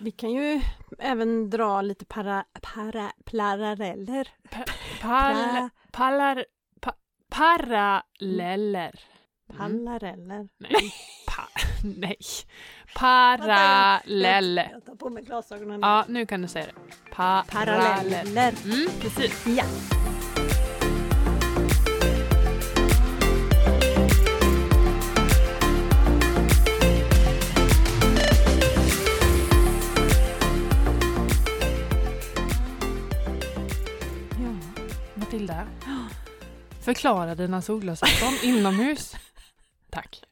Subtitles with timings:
[0.00, 0.60] vi kan ju
[0.98, 4.28] även dra lite para, para, paralleller.
[5.00, 6.44] Pal, pallar,
[6.80, 6.92] pa,
[7.28, 9.00] paralleller.
[9.50, 9.86] Mm.
[9.86, 10.48] Paralleller.
[10.58, 10.92] Nej.
[11.26, 11.48] Pa,
[11.84, 12.18] nej.
[12.94, 14.68] Paralleller.
[14.72, 15.80] Jag tar på mig glasögonen.
[15.80, 16.74] Ja, nu kan du säga det.
[17.14, 18.24] Paralleller.
[18.24, 18.54] Paralleller.
[18.64, 19.46] Mm, precis.
[19.46, 19.64] Ja.
[36.94, 39.16] Förklara dina solglasögon inomhus.
[39.90, 40.22] Tack.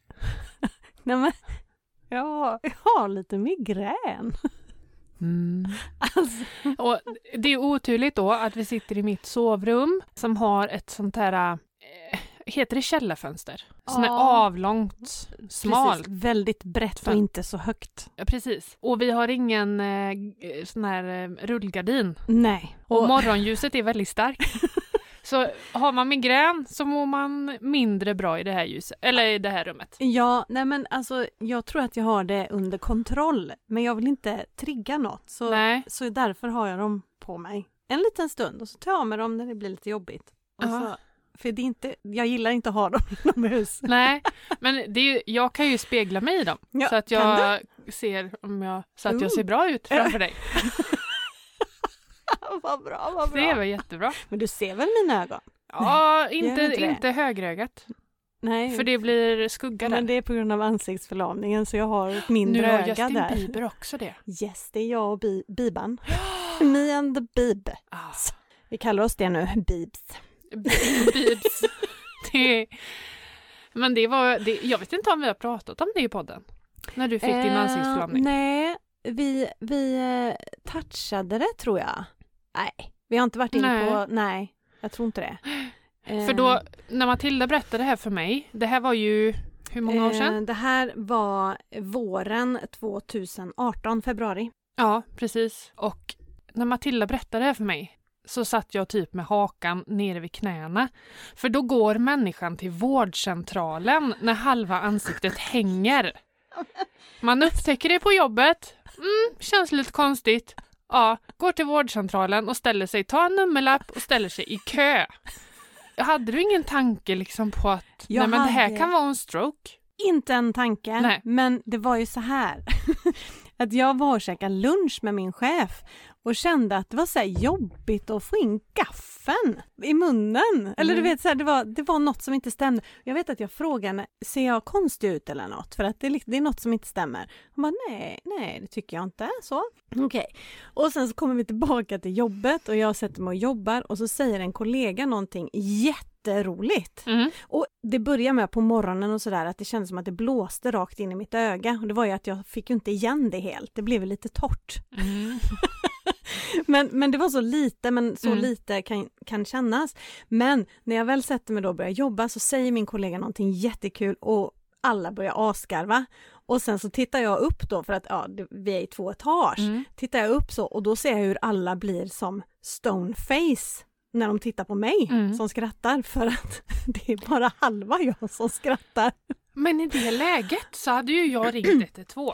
[1.03, 1.33] Nej men,
[2.09, 4.33] ja, jag har lite migrän.
[5.21, 5.67] Mm.
[5.98, 6.45] Alltså,
[6.79, 6.98] Och
[7.39, 11.53] det är oturligt då att vi sitter i mitt sovrum som har ett sånt här,
[12.12, 13.65] eh, heter det källarfönster?
[13.87, 14.47] Sånt här Ja.
[14.47, 15.98] avlångt, smalt.
[15.98, 18.11] Precis, väldigt brett och inte så högt.
[18.17, 18.77] Ja, precis.
[18.81, 19.79] Och vi har ingen
[20.15, 22.15] g- sån här eh, rullgardin.
[22.29, 22.77] Nej.
[22.89, 24.62] Och morgonljuset är väldigt starkt.
[25.29, 29.39] Så har man migrän så mår man mindre bra i det här ljuset, eller i
[29.39, 29.97] det här rummet.
[29.98, 33.53] Ja, nej men alltså jag tror att jag har det under kontroll.
[33.67, 35.31] Men jag vill inte trigga något.
[35.31, 35.83] Så, Nej.
[35.87, 39.19] så därför har jag dem på mig en liten stund och så tar jag mig
[39.19, 40.33] dem när det blir lite jobbigt.
[40.62, 40.97] Så,
[41.39, 43.81] för det är inte, jag gillar inte att ha dem inomhus.
[43.83, 44.23] Nej,
[44.61, 46.59] men det är ju, jag kan ju spegla mig i dem.
[46.70, 47.61] Ja, så att jag
[47.92, 50.35] ser om jag, så att jag ser bra ut framför dig.
[52.62, 54.12] vad bra, vad Det var jättebra.
[54.29, 55.41] Men du ser väl mina ögon?
[55.73, 57.87] Ja, inte, inte inte högerögat.
[58.41, 59.97] Nej, För det blir skugga där.
[59.97, 62.87] men det är på grund av ansiktsförlamningen så jag har ett mindre nu har öga
[62.89, 63.35] Justin där.
[63.37, 64.15] Bieber också det.
[64.43, 65.98] Yes, det är jag och Bi- Biban.
[66.61, 67.69] Me and the Bib.
[67.91, 68.15] Ah,
[68.69, 70.01] Vi kallar oss det nu, Bibs.
[71.13, 71.61] Biebs.
[72.33, 72.67] det,
[73.73, 76.45] men det var, det, jag vet inte om vi har pratat om det i podden.
[76.95, 78.23] När du fick din Eh, ansiktsförlamning.
[78.23, 82.05] Nej, vi, vi eh, touchade det tror jag.
[82.57, 83.91] Nej, vi har inte varit inne Nej.
[83.91, 85.39] på, nej, jag tror inte det.
[86.27, 89.35] För då, när Matilda berättade det här för mig, det här var ju
[89.70, 90.35] hur många år sedan?
[90.35, 94.51] Eh, Det här var våren 2018, februari.
[94.77, 95.73] Ja, precis.
[95.77, 96.14] Och
[96.53, 100.33] när Matilda berättade det här för mig så satt jag typ med hakan nere vid
[100.33, 100.89] knäna.
[101.37, 106.13] För då går människan till vårdcentralen när halva ansiktet hänger.
[107.20, 108.75] Man upptäcker det på jobbet.
[108.97, 110.55] Mm, känns lite konstigt.
[110.89, 115.07] Ja, går till vårdcentralen och ställer sig, tar en nummerlapp och ställer sig i kö.
[115.97, 119.17] Hade du ingen tanke liksom på att Jag nej, men det här kan vara en
[119.17, 119.71] stroke?
[120.09, 121.21] Inte en tanke, Nej.
[121.25, 122.65] men det var ju så här.
[123.59, 125.71] att jag var och käkade lunch med min chef
[126.28, 130.75] och kände att det var så jobbigt att få in gaffeln i munnen.
[130.76, 131.11] Eller du Mm.
[131.11, 132.82] vet, så här, det, var, det var något som inte stämde.
[133.05, 135.75] Jag vet att jag frågade ser jag konstig ut eller något?
[135.75, 137.31] För att det, det är något som inte stämmer.
[137.55, 139.28] Hon bara, nej, nej, det tycker jag inte.
[139.43, 139.62] Så,
[139.96, 140.26] okej.
[140.75, 143.99] Och sen så kommer vi tillbaka till jobbet och jag sätter mig och jobbar och
[143.99, 147.06] så säger en kollega någonting jätteroligt.
[147.06, 147.31] Mm.
[147.43, 150.70] Och det börjar med på morgonen och sådär att det kändes som att det blåste
[150.70, 151.78] rakt in i mitt öga.
[151.82, 153.75] Och det var ju att jag fick ju inte igen det helt.
[153.75, 154.75] Det blev lite torrt.
[154.99, 155.38] Mm.
[156.67, 158.38] Men, men det var så lite, men så Mm.
[158.38, 159.94] lite kan, kan kännas.
[160.29, 163.50] Men när jag väl sätter mig då och börjar jobba så säger min kollega någonting
[163.53, 164.50] jättekul och
[164.81, 166.05] alla börjar asgarva.
[166.47, 169.58] Och sen så tittar jag upp då för att ja, vi är i två etage.
[169.58, 169.85] Mm.
[169.97, 174.38] Tittar jag upp så och då ser jag hur alla blir som stoneface när de
[174.38, 175.35] tittar på mig Mm.
[175.35, 179.12] som skrattar för att det är bara halva jag som skrattar.
[179.55, 181.67] Men i det läget så hade ju jag ringt
[181.97, 182.32] 112.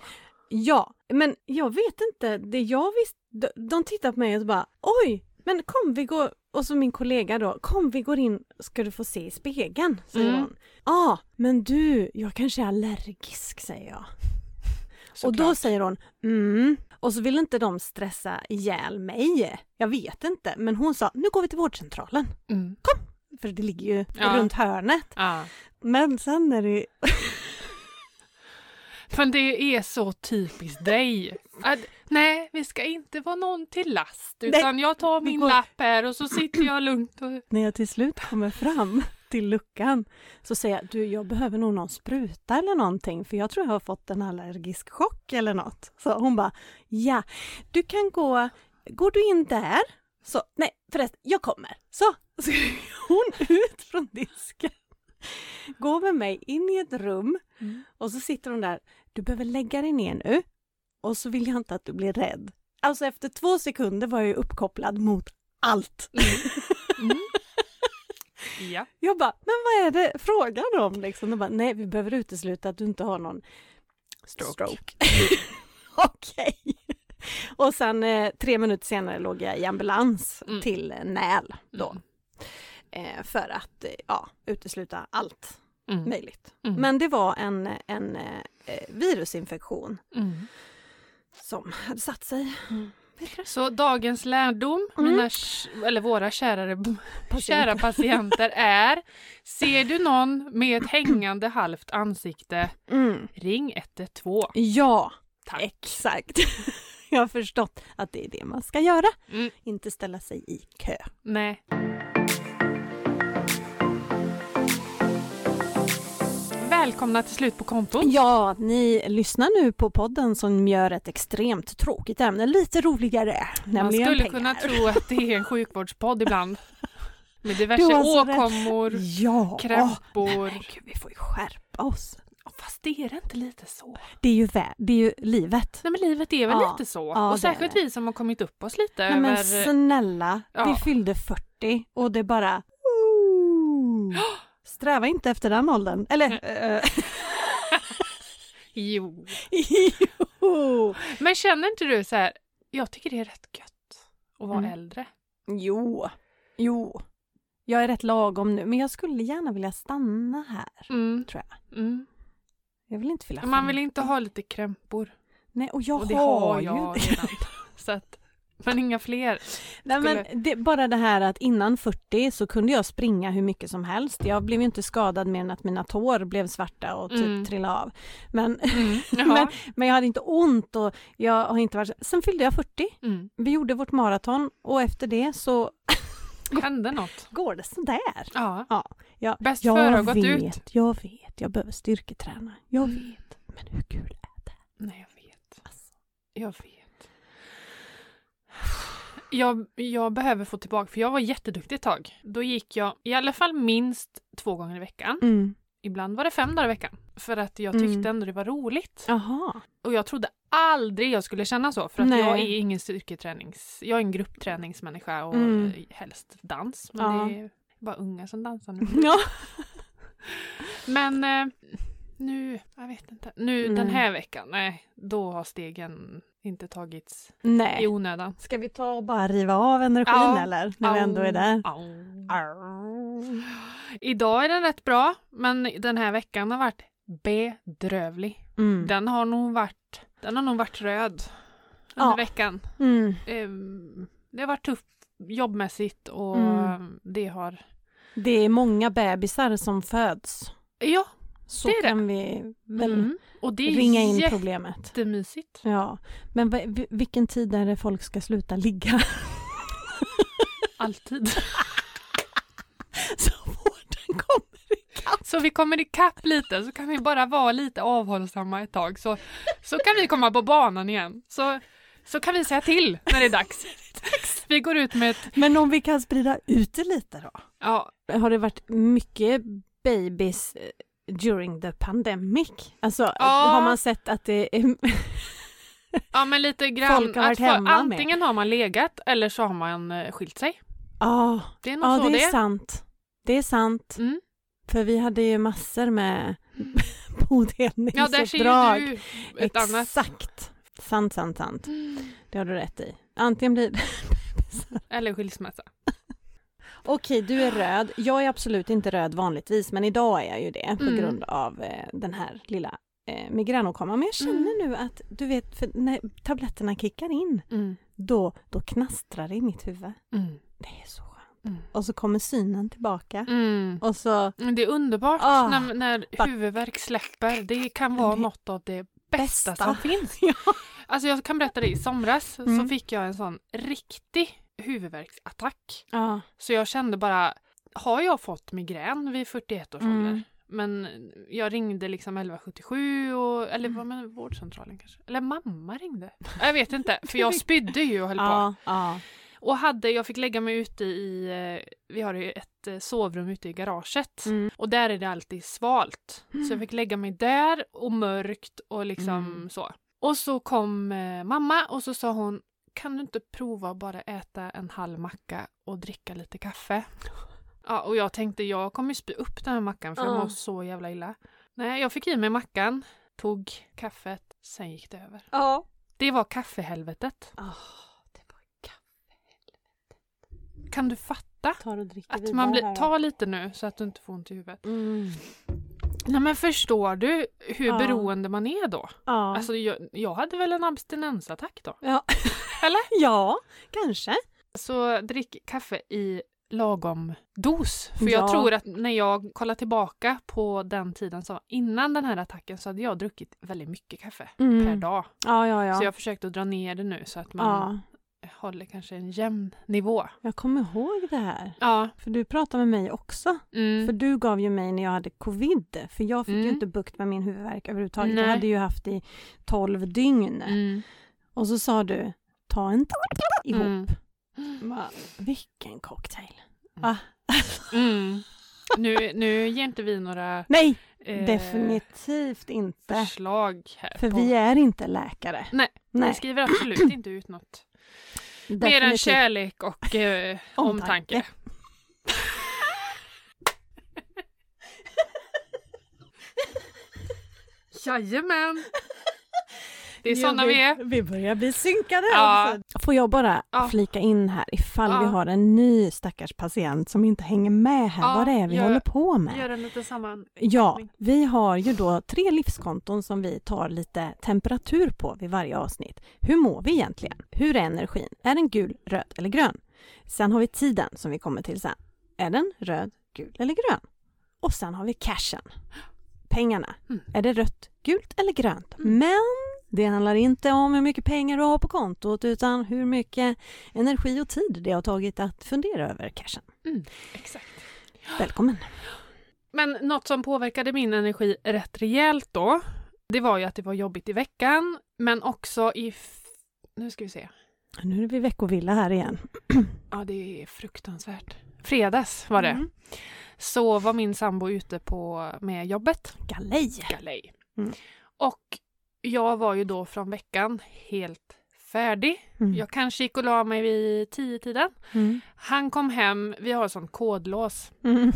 [0.48, 4.46] Ja, men jag vet inte, det jag visste, de, de tittar på mig och så
[4.46, 4.66] bara
[5.04, 8.84] oj, men kom vi går, och så min kollega då, kom vi går in, ska
[8.84, 10.40] du få se i spegeln, säger Mm.
[10.40, 10.56] hon.
[10.84, 14.04] Ja, ah, men du, jag kanske är allergisk, säger jag.
[15.24, 19.58] Och då säger hon, mm, och så vill inte de stressa ihjäl mig.
[19.76, 22.76] Jag vet inte, men hon sa, nu går vi till vårdcentralen, Mm.
[23.42, 24.36] för det ligger ju Ja.
[24.38, 25.06] runt hörnet.
[25.16, 25.44] Ja.
[25.80, 26.86] Men sen är det
[29.16, 31.36] Men det är så typiskt dig.
[31.62, 31.78] Att,
[32.08, 34.36] nej, vi ska inte vara någon till last.
[34.40, 37.22] Utan jag tar min går- lapp här och så sitter jag lugnt.
[37.22, 37.30] Och...
[37.48, 40.04] när jag till slut kommer fram till luckan
[40.42, 43.72] så säger jag, du jag behöver nog någon spruta eller någonting för jag tror jag
[43.72, 45.92] har fått en allergisk chock eller något.
[45.98, 46.52] Så hon bara,
[46.88, 47.22] ja,
[47.72, 48.48] du kan gå,
[48.90, 49.80] går du in där?
[50.24, 51.76] Så, nej förresten, jag kommer.
[51.90, 52.04] Så,
[52.42, 52.50] så
[53.08, 54.70] hon ut från disken,
[55.78, 57.82] går med mig in i ett rum Mm.
[57.98, 58.80] och så sitter hon där,
[59.12, 60.42] du behöver lägga dig ner nu
[61.00, 62.52] och så vill jag inte att du blir rädd.
[62.82, 65.24] Alltså efter två sekunder var jag ju uppkopplad mot
[65.60, 66.10] allt.
[66.98, 67.16] Mm.
[68.72, 68.86] Ja.
[69.00, 71.30] Jag bara, men vad är det frågan om liksom?
[71.30, 73.42] De bara, nej vi behöver utesluta att du inte har någon
[74.26, 74.52] Stroke.
[74.52, 74.92] stroke.
[75.96, 76.58] Okej.
[77.56, 80.60] och sen eh, tre minuter senare låg jag i ambulans Mm.
[80.60, 81.96] till eh, Näl då.
[82.96, 86.08] Eh, för att eh, ja, utesluta allt Mm.
[86.08, 86.54] möjligt.
[86.64, 86.80] Mm.
[86.80, 90.46] Men det var en, en eh, virusinfektion Mm.
[91.42, 92.54] som hade satt sig.
[92.70, 92.90] Mm.
[93.44, 95.10] Så dagens lärdom, Mm.
[95.10, 95.30] mina,
[95.86, 97.40] eller våra kärare, Patienter.
[97.40, 99.02] kära patienter är
[99.44, 103.28] Ser du någon med ett hängande halvt ansikte, Mm.
[103.34, 104.50] ring 112.
[104.54, 105.12] Ja,
[105.46, 105.62] Tack.
[105.62, 106.38] exakt.
[107.10, 109.06] jag har förstått att det är det man ska göra.
[109.32, 109.50] Mm.
[109.62, 110.96] Inte ställa sig i kö.
[111.22, 111.62] Nej.
[116.84, 118.02] Välkomna till Slut på kontot.
[118.06, 123.36] Ja, ni lyssnar nu på podden som gör ett extremt tråkigt ämne lite roligare.
[123.66, 124.26] Man skulle pengar.
[124.30, 126.56] kunna tro att det är en sjukvårdspodd ibland.
[127.42, 128.38] Med diverse så rätt.
[128.38, 130.44] åkommor, Ja, krämpor.
[130.44, 132.16] men gud, vi får ju skärpa oss.
[132.58, 133.96] Fast det är det inte lite så.
[134.20, 134.48] Det är ju,
[134.78, 135.80] det är ju livet.
[135.84, 136.72] Nej men livet är väl Ja.
[136.78, 137.12] lite så.
[137.14, 139.64] Ja, och särskilt vi som har kommit upp oss lite Nej, men över...
[139.64, 140.64] snälla, Ja.
[140.64, 142.62] vi fyllde 40 och det bara...
[143.04, 144.16] Ooh.
[144.64, 146.06] Sträva inte efter den åldern.
[146.08, 146.40] Eller...
[146.74, 146.80] eh,
[148.76, 149.26] Jo.
[150.40, 150.94] jo.
[151.20, 152.32] Men känner inte du så här,
[152.70, 154.08] jag tycker det är rätt gött
[154.38, 154.72] att vara Mm.
[154.72, 155.06] äldre.
[155.46, 156.08] jo.
[156.56, 157.00] Jo.
[157.64, 160.86] Jag är rätt lagom nu, men jag skulle gärna vilja stanna här.
[160.96, 161.24] Mm.
[161.24, 161.78] Tror jag.
[161.78, 162.06] Mm.
[162.86, 163.82] Jag vill inte fylla Man vill 50.
[163.82, 165.14] inte ha lite krämpor.
[165.52, 167.26] Nej, och jag och det har, har ju jag redan.
[167.76, 168.18] så att,
[168.64, 169.38] men inga fler.
[169.82, 173.70] Nej, men det, bara det här att innan 40 så kunde jag springa hur mycket
[173.70, 174.24] som helst.
[174.24, 177.44] Jag blev ju inte skadad mer än att mina tår blev svarta och typ Mm.
[177.44, 177.90] trillade av.
[178.32, 178.98] Men, Mm.
[179.28, 181.90] Men- men jag hade inte ont och jag har inte varit...
[182.00, 182.86] Sen fyllde jag 40.
[183.02, 183.30] Mm.
[183.36, 185.70] Vi gjorde vårt maraton och efter det så
[186.62, 187.28] Hände något.
[187.30, 188.00] går det sådär.
[188.34, 188.66] Ja.
[189.18, 190.74] Ja, Bäst före har jag gått vet, ut.
[190.74, 192.52] jag vet, jag behöver styrketräna.
[192.68, 192.96] Jag Mm.
[193.10, 193.38] vet.
[193.46, 194.52] Men hur kul är det?
[194.78, 195.60] Nej, jag vet.
[195.62, 195.92] Alltså.
[196.34, 196.83] Jag vet.
[199.38, 202.20] Jag, jag behöver få tillbaka, för jag var jätteduktig ett tag.
[202.22, 205.18] Då gick jag i alla fall minst två gånger i veckan.
[205.22, 205.54] Mm.
[205.82, 206.96] Ibland var det fem dagar i veckan.
[207.16, 208.06] För att jag tyckte Mm.
[208.06, 209.04] ändå det var roligt.
[209.08, 209.60] Jaha.
[209.82, 211.88] Och jag trodde aldrig jag skulle känna så.
[211.88, 212.18] För att Nej.
[212.20, 213.78] jag är ingen styrketränings...
[213.82, 215.72] Jag är en gruppträningsmänniska och Mm.
[215.90, 216.90] helst dans.
[216.92, 217.24] Men Ja.
[217.24, 218.86] det är bara unga som dansar nu.
[219.02, 219.16] Ja.
[220.86, 221.46] Men eh,
[222.16, 223.32] nu, jag vet inte.
[223.36, 223.94] Nu den Nej.
[223.94, 227.86] här veckan, nej, då har stegen inte tagits i Nej.
[227.86, 228.34] onödan.
[228.38, 230.40] Ska vi ta och bara riva av energin Ja.
[230.40, 230.74] eller?
[230.78, 231.62] När vi ändå är där.
[231.64, 233.42] Au.
[234.00, 236.82] Idag är den rätt bra, men den här veckan har varit
[237.22, 238.44] bedrövlig.
[238.58, 238.86] Mm.
[238.86, 241.22] Den har nog varit, den har nog varit röd
[241.96, 242.16] under Ja.
[242.16, 242.60] veckan.
[242.78, 243.14] Mm.
[243.26, 244.84] Ehm, det har varit tufft
[245.18, 247.00] jobbmässigt och Mm.
[247.02, 247.58] det har...
[248.14, 250.52] Det är många bebisar som föds.
[250.78, 251.04] Ja,
[251.46, 251.88] Så Det det.
[251.88, 253.18] kan vi väl mm.
[253.40, 254.76] och det är ringa in problemet.
[254.78, 255.60] jättemysigt.
[255.62, 255.98] Ja,
[256.34, 259.00] men vilken tid är det folk ska sluta ligga?
[260.76, 261.28] Alltid.
[263.18, 265.26] Så vården kommer ikapp.
[265.26, 269.16] Så vi kommer ikapp lite så kan vi bara vara lite avhållsamma ett tag så,
[269.62, 271.22] så kan vi komma på banan igen.
[271.28, 271.60] Så,
[272.04, 273.66] så kan vi säga till när det är dags.
[274.48, 275.36] Vi går ut med ett...
[275.36, 277.30] Men om vi kan sprida ut det lite då?
[277.60, 279.42] Ja, Har det varit mycket
[279.84, 280.62] babies eh,
[281.12, 282.50] during the pandemic?
[282.80, 283.24] Alltså Ja.
[283.54, 284.76] har man sett att det är...
[286.12, 286.96] ja men lite grann.
[287.02, 287.74] Folk har varit få- hemma med.
[287.78, 290.60] antingen har man legat eller så har man eh, skilt sig.
[291.00, 292.30] Ja, Det är ja det det är är.
[292.30, 292.84] sant.
[293.26, 293.96] Det är sant.
[293.98, 294.20] Mm.
[294.68, 296.66] För vi hade ju massor med Ja, där
[297.16, 298.80] ser bodelningsuppdrag.
[298.80, 298.98] ju
[299.36, 299.82] du ett annat.
[299.82, 300.50] Exakt.
[300.78, 301.66] Sant, sant, sant.
[302.30, 302.94] Det har du rätt i.
[303.16, 303.70] Antingen blir
[304.88, 305.62] Eller skilsmässa.
[306.86, 307.92] Okej, du är röd.
[307.96, 310.96] Jag är absolut inte röd vanligtvis, men idag är jag ju det på Mm.
[310.96, 312.78] grund av eh, den här lilla
[313.10, 313.98] eh, migränåkomman.
[313.98, 314.70] Men jag känner Mm.
[314.70, 317.76] nu att, du vet, för när tabletterna kickar in, Mm.
[317.94, 319.92] då, då knastrar det i mitt huvud.
[320.14, 320.38] Mm.
[320.58, 321.44] Det är så skönt.
[321.44, 321.56] Mm.
[321.72, 323.18] Och så kommer synen tillbaka.
[323.28, 323.78] Mm.
[323.82, 327.42] Och så, Det är underbart Ah, när, när bara- huvudvärk släpper.
[327.42, 329.64] Det kan vara Det- något av det bästa, Bästa.
[329.64, 330.18] som finns.
[330.22, 330.34] Ja.
[330.86, 332.68] Alltså jag kan berätta det, i somras så Mm.
[332.68, 335.84] fick jag en sån riktig huvudvärksattack.
[335.90, 336.20] ja.
[336.38, 337.34] Så jag kände bara,
[337.74, 339.98] har jag fått migrän vid 41 års Mm.
[339.98, 340.22] ålder?
[340.46, 340.88] Men
[341.28, 345.00] jag ringde liksom 1177 och, eller var med vårdcentralen kanske?
[345.06, 346.10] Eller mamma ringde.
[346.40, 348.22] Jag vet inte, för jag spydde ju och höll på.
[348.24, 349.00] Ja, ja.
[349.40, 351.24] Och hade, jag fick lägga mig ute i,
[351.60, 354.26] eh, vi har ju ett eh, sovrum ute i garaget.
[354.26, 354.50] Mm.
[354.56, 356.24] Och där är det alltid svalt.
[356.34, 356.46] Mm.
[356.46, 359.50] Så jag fick lägga mig där och mörkt och liksom Mm.
[359.50, 359.72] så.
[360.00, 362.40] Och så kom eh, mamma och så sa hon
[362.74, 366.84] kan du inte prova att bara äta en halv macka och dricka lite kaffe?
[367.66, 370.18] Ja, och jag tänkte jag kommer spy upp den här mackan för jag Ja.
[370.18, 371.14] mår så jävla illa.
[371.54, 372.84] Nej, jag fick i mig mackan,
[373.16, 375.22] tog kaffet, sen gick det över.
[375.30, 375.64] ja.
[375.96, 377.32] Det Det var kaffehelvetet.
[377.38, 377.54] Åh,
[378.12, 379.14] det var kaffe.
[380.72, 381.54] Kan du fatta?
[382.08, 384.64] Att man blir, ta lite nu så att du inte får ont i huvudet.
[384.64, 385.10] Mm.
[386.06, 387.78] Nej men förstår du hur Ja.
[387.78, 388.88] beroende man är då?
[389.04, 389.36] Ja.
[389.36, 391.76] Alltså jag, jag hade väl en abstinensattack då?
[391.80, 392.04] ja.
[392.66, 392.80] Eller?
[393.02, 393.38] ja,
[393.70, 394.14] kanske.
[394.58, 397.90] Så drick kaffe i lagom dos.
[397.98, 398.10] För Ja.
[398.10, 402.58] jag tror att när jag kollar tillbaka på den tiden så innan den här attacken
[402.58, 404.66] så hade jag druckit väldigt mycket kaffe Mm.
[404.66, 405.04] per dag.
[405.26, 405.74] Ja, ja, ja.
[405.74, 407.82] Så jag har försökt att dra ner det nu så att man
[408.22, 408.28] ja.
[408.40, 410.06] håller kanske en jämn nivå.
[410.20, 411.52] Jag kommer ihåg det här.
[411.60, 411.88] Ja.
[411.98, 413.38] För du pratade med mig också.
[413.52, 413.86] Mm.
[413.86, 415.86] För du gav ju mig när jag hade covid.
[415.90, 416.54] För jag fick ju Mm.
[416.54, 418.16] inte bukt med min huvudvärk överhuvudtaget.
[418.16, 418.30] Jag Nej.
[418.34, 419.02] hade ju haft i
[419.44, 420.42] 12 dygn.
[420.42, 420.82] Mm.
[421.34, 422.12] Och så sa du,
[422.54, 422.86] ta en
[423.44, 423.62] ihop.
[423.62, 423.86] Mm.
[425.18, 426.40] Vilken cocktail.
[427.72, 428.22] Mm.
[428.78, 432.94] Nu, nu ger inte vi några Nej, eh, definitivt inte.
[432.94, 433.96] förslag här.
[433.98, 435.46] För på- vi är inte läkare.
[435.52, 437.66] Nej, Vi Nej, skriver absolut inte ut något.
[438.48, 439.00] Mer än definitivt.
[439.00, 441.16] kärlek och eh, Omtanke.
[441.16, 441.24] omtanke.
[447.86, 448.64] Jajamän!
[450.04, 450.84] Det är sådana vi är.
[450.84, 452.54] Vi börjar bli synkade Ja.
[452.58, 452.78] också.
[452.78, 453.68] Får jag bara Ja.
[453.68, 454.98] flika in här ifall Ja.
[455.00, 458.48] vi har en ny stackars patient som inte hänger med här Ja, vad det är
[458.48, 459.38] vi gör- håller på med.
[459.38, 460.24] Gör en liten samman...
[460.34, 465.58] Ja, vi har ju då tre livskonton som vi tar lite temperatur på vid varje
[465.58, 466.00] avsnitt.
[466.20, 467.18] Hur mår vi egentligen?
[467.30, 468.08] Hur är energin?
[468.22, 469.56] Är den gul, röd eller grön?
[470.06, 471.74] Sen har vi tiden som vi kommer till sen.
[472.16, 473.80] Är den röd, gul eller grön?
[474.40, 475.42] Och sen har vi cashen.
[476.28, 476.74] Pengarna.
[476.90, 477.00] Mm.
[477.14, 478.74] Är det rött, gult eller grönt?
[478.78, 478.98] Mm.
[478.98, 479.20] Men
[479.76, 483.38] det handlar inte om hur mycket pengar du har på kontot utan hur mycket
[483.72, 486.42] energi och tid det har tagit att fundera över cashen.
[487.12, 487.46] Exakt.
[488.18, 488.56] Välkommen!
[489.52, 492.60] Men något som påverkade min energi rätt rejält då,
[493.08, 495.94] det var ju att det var jobbigt i veckan, men också i...
[496.76, 497.28] Nu ska vi se.
[497.82, 499.18] Nu är vi veckovilla här igen.
[499.90, 501.36] Ja, det är fruktansvärt.
[501.64, 502.48] Fredags var det.
[502.48, 502.70] Mm.
[503.38, 506.16] Så var min sambo ute på, med jobbet.
[506.28, 506.72] Galej!
[506.90, 507.32] Galej.
[507.56, 507.72] Mm.
[508.16, 508.58] Och
[509.04, 511.36] jag var ju då från veckan helt
[511.72, 512.30] färdig.
[512.40, 512.54] Mm.
[512.54, 514.70] Jag kanske gick och la mig vid tio tiden.
[514.92, 515.20] Mm.
[515.36, 517.72] Han kom hem, vi har sån kodlås.
[517.84, 518.12] Mm.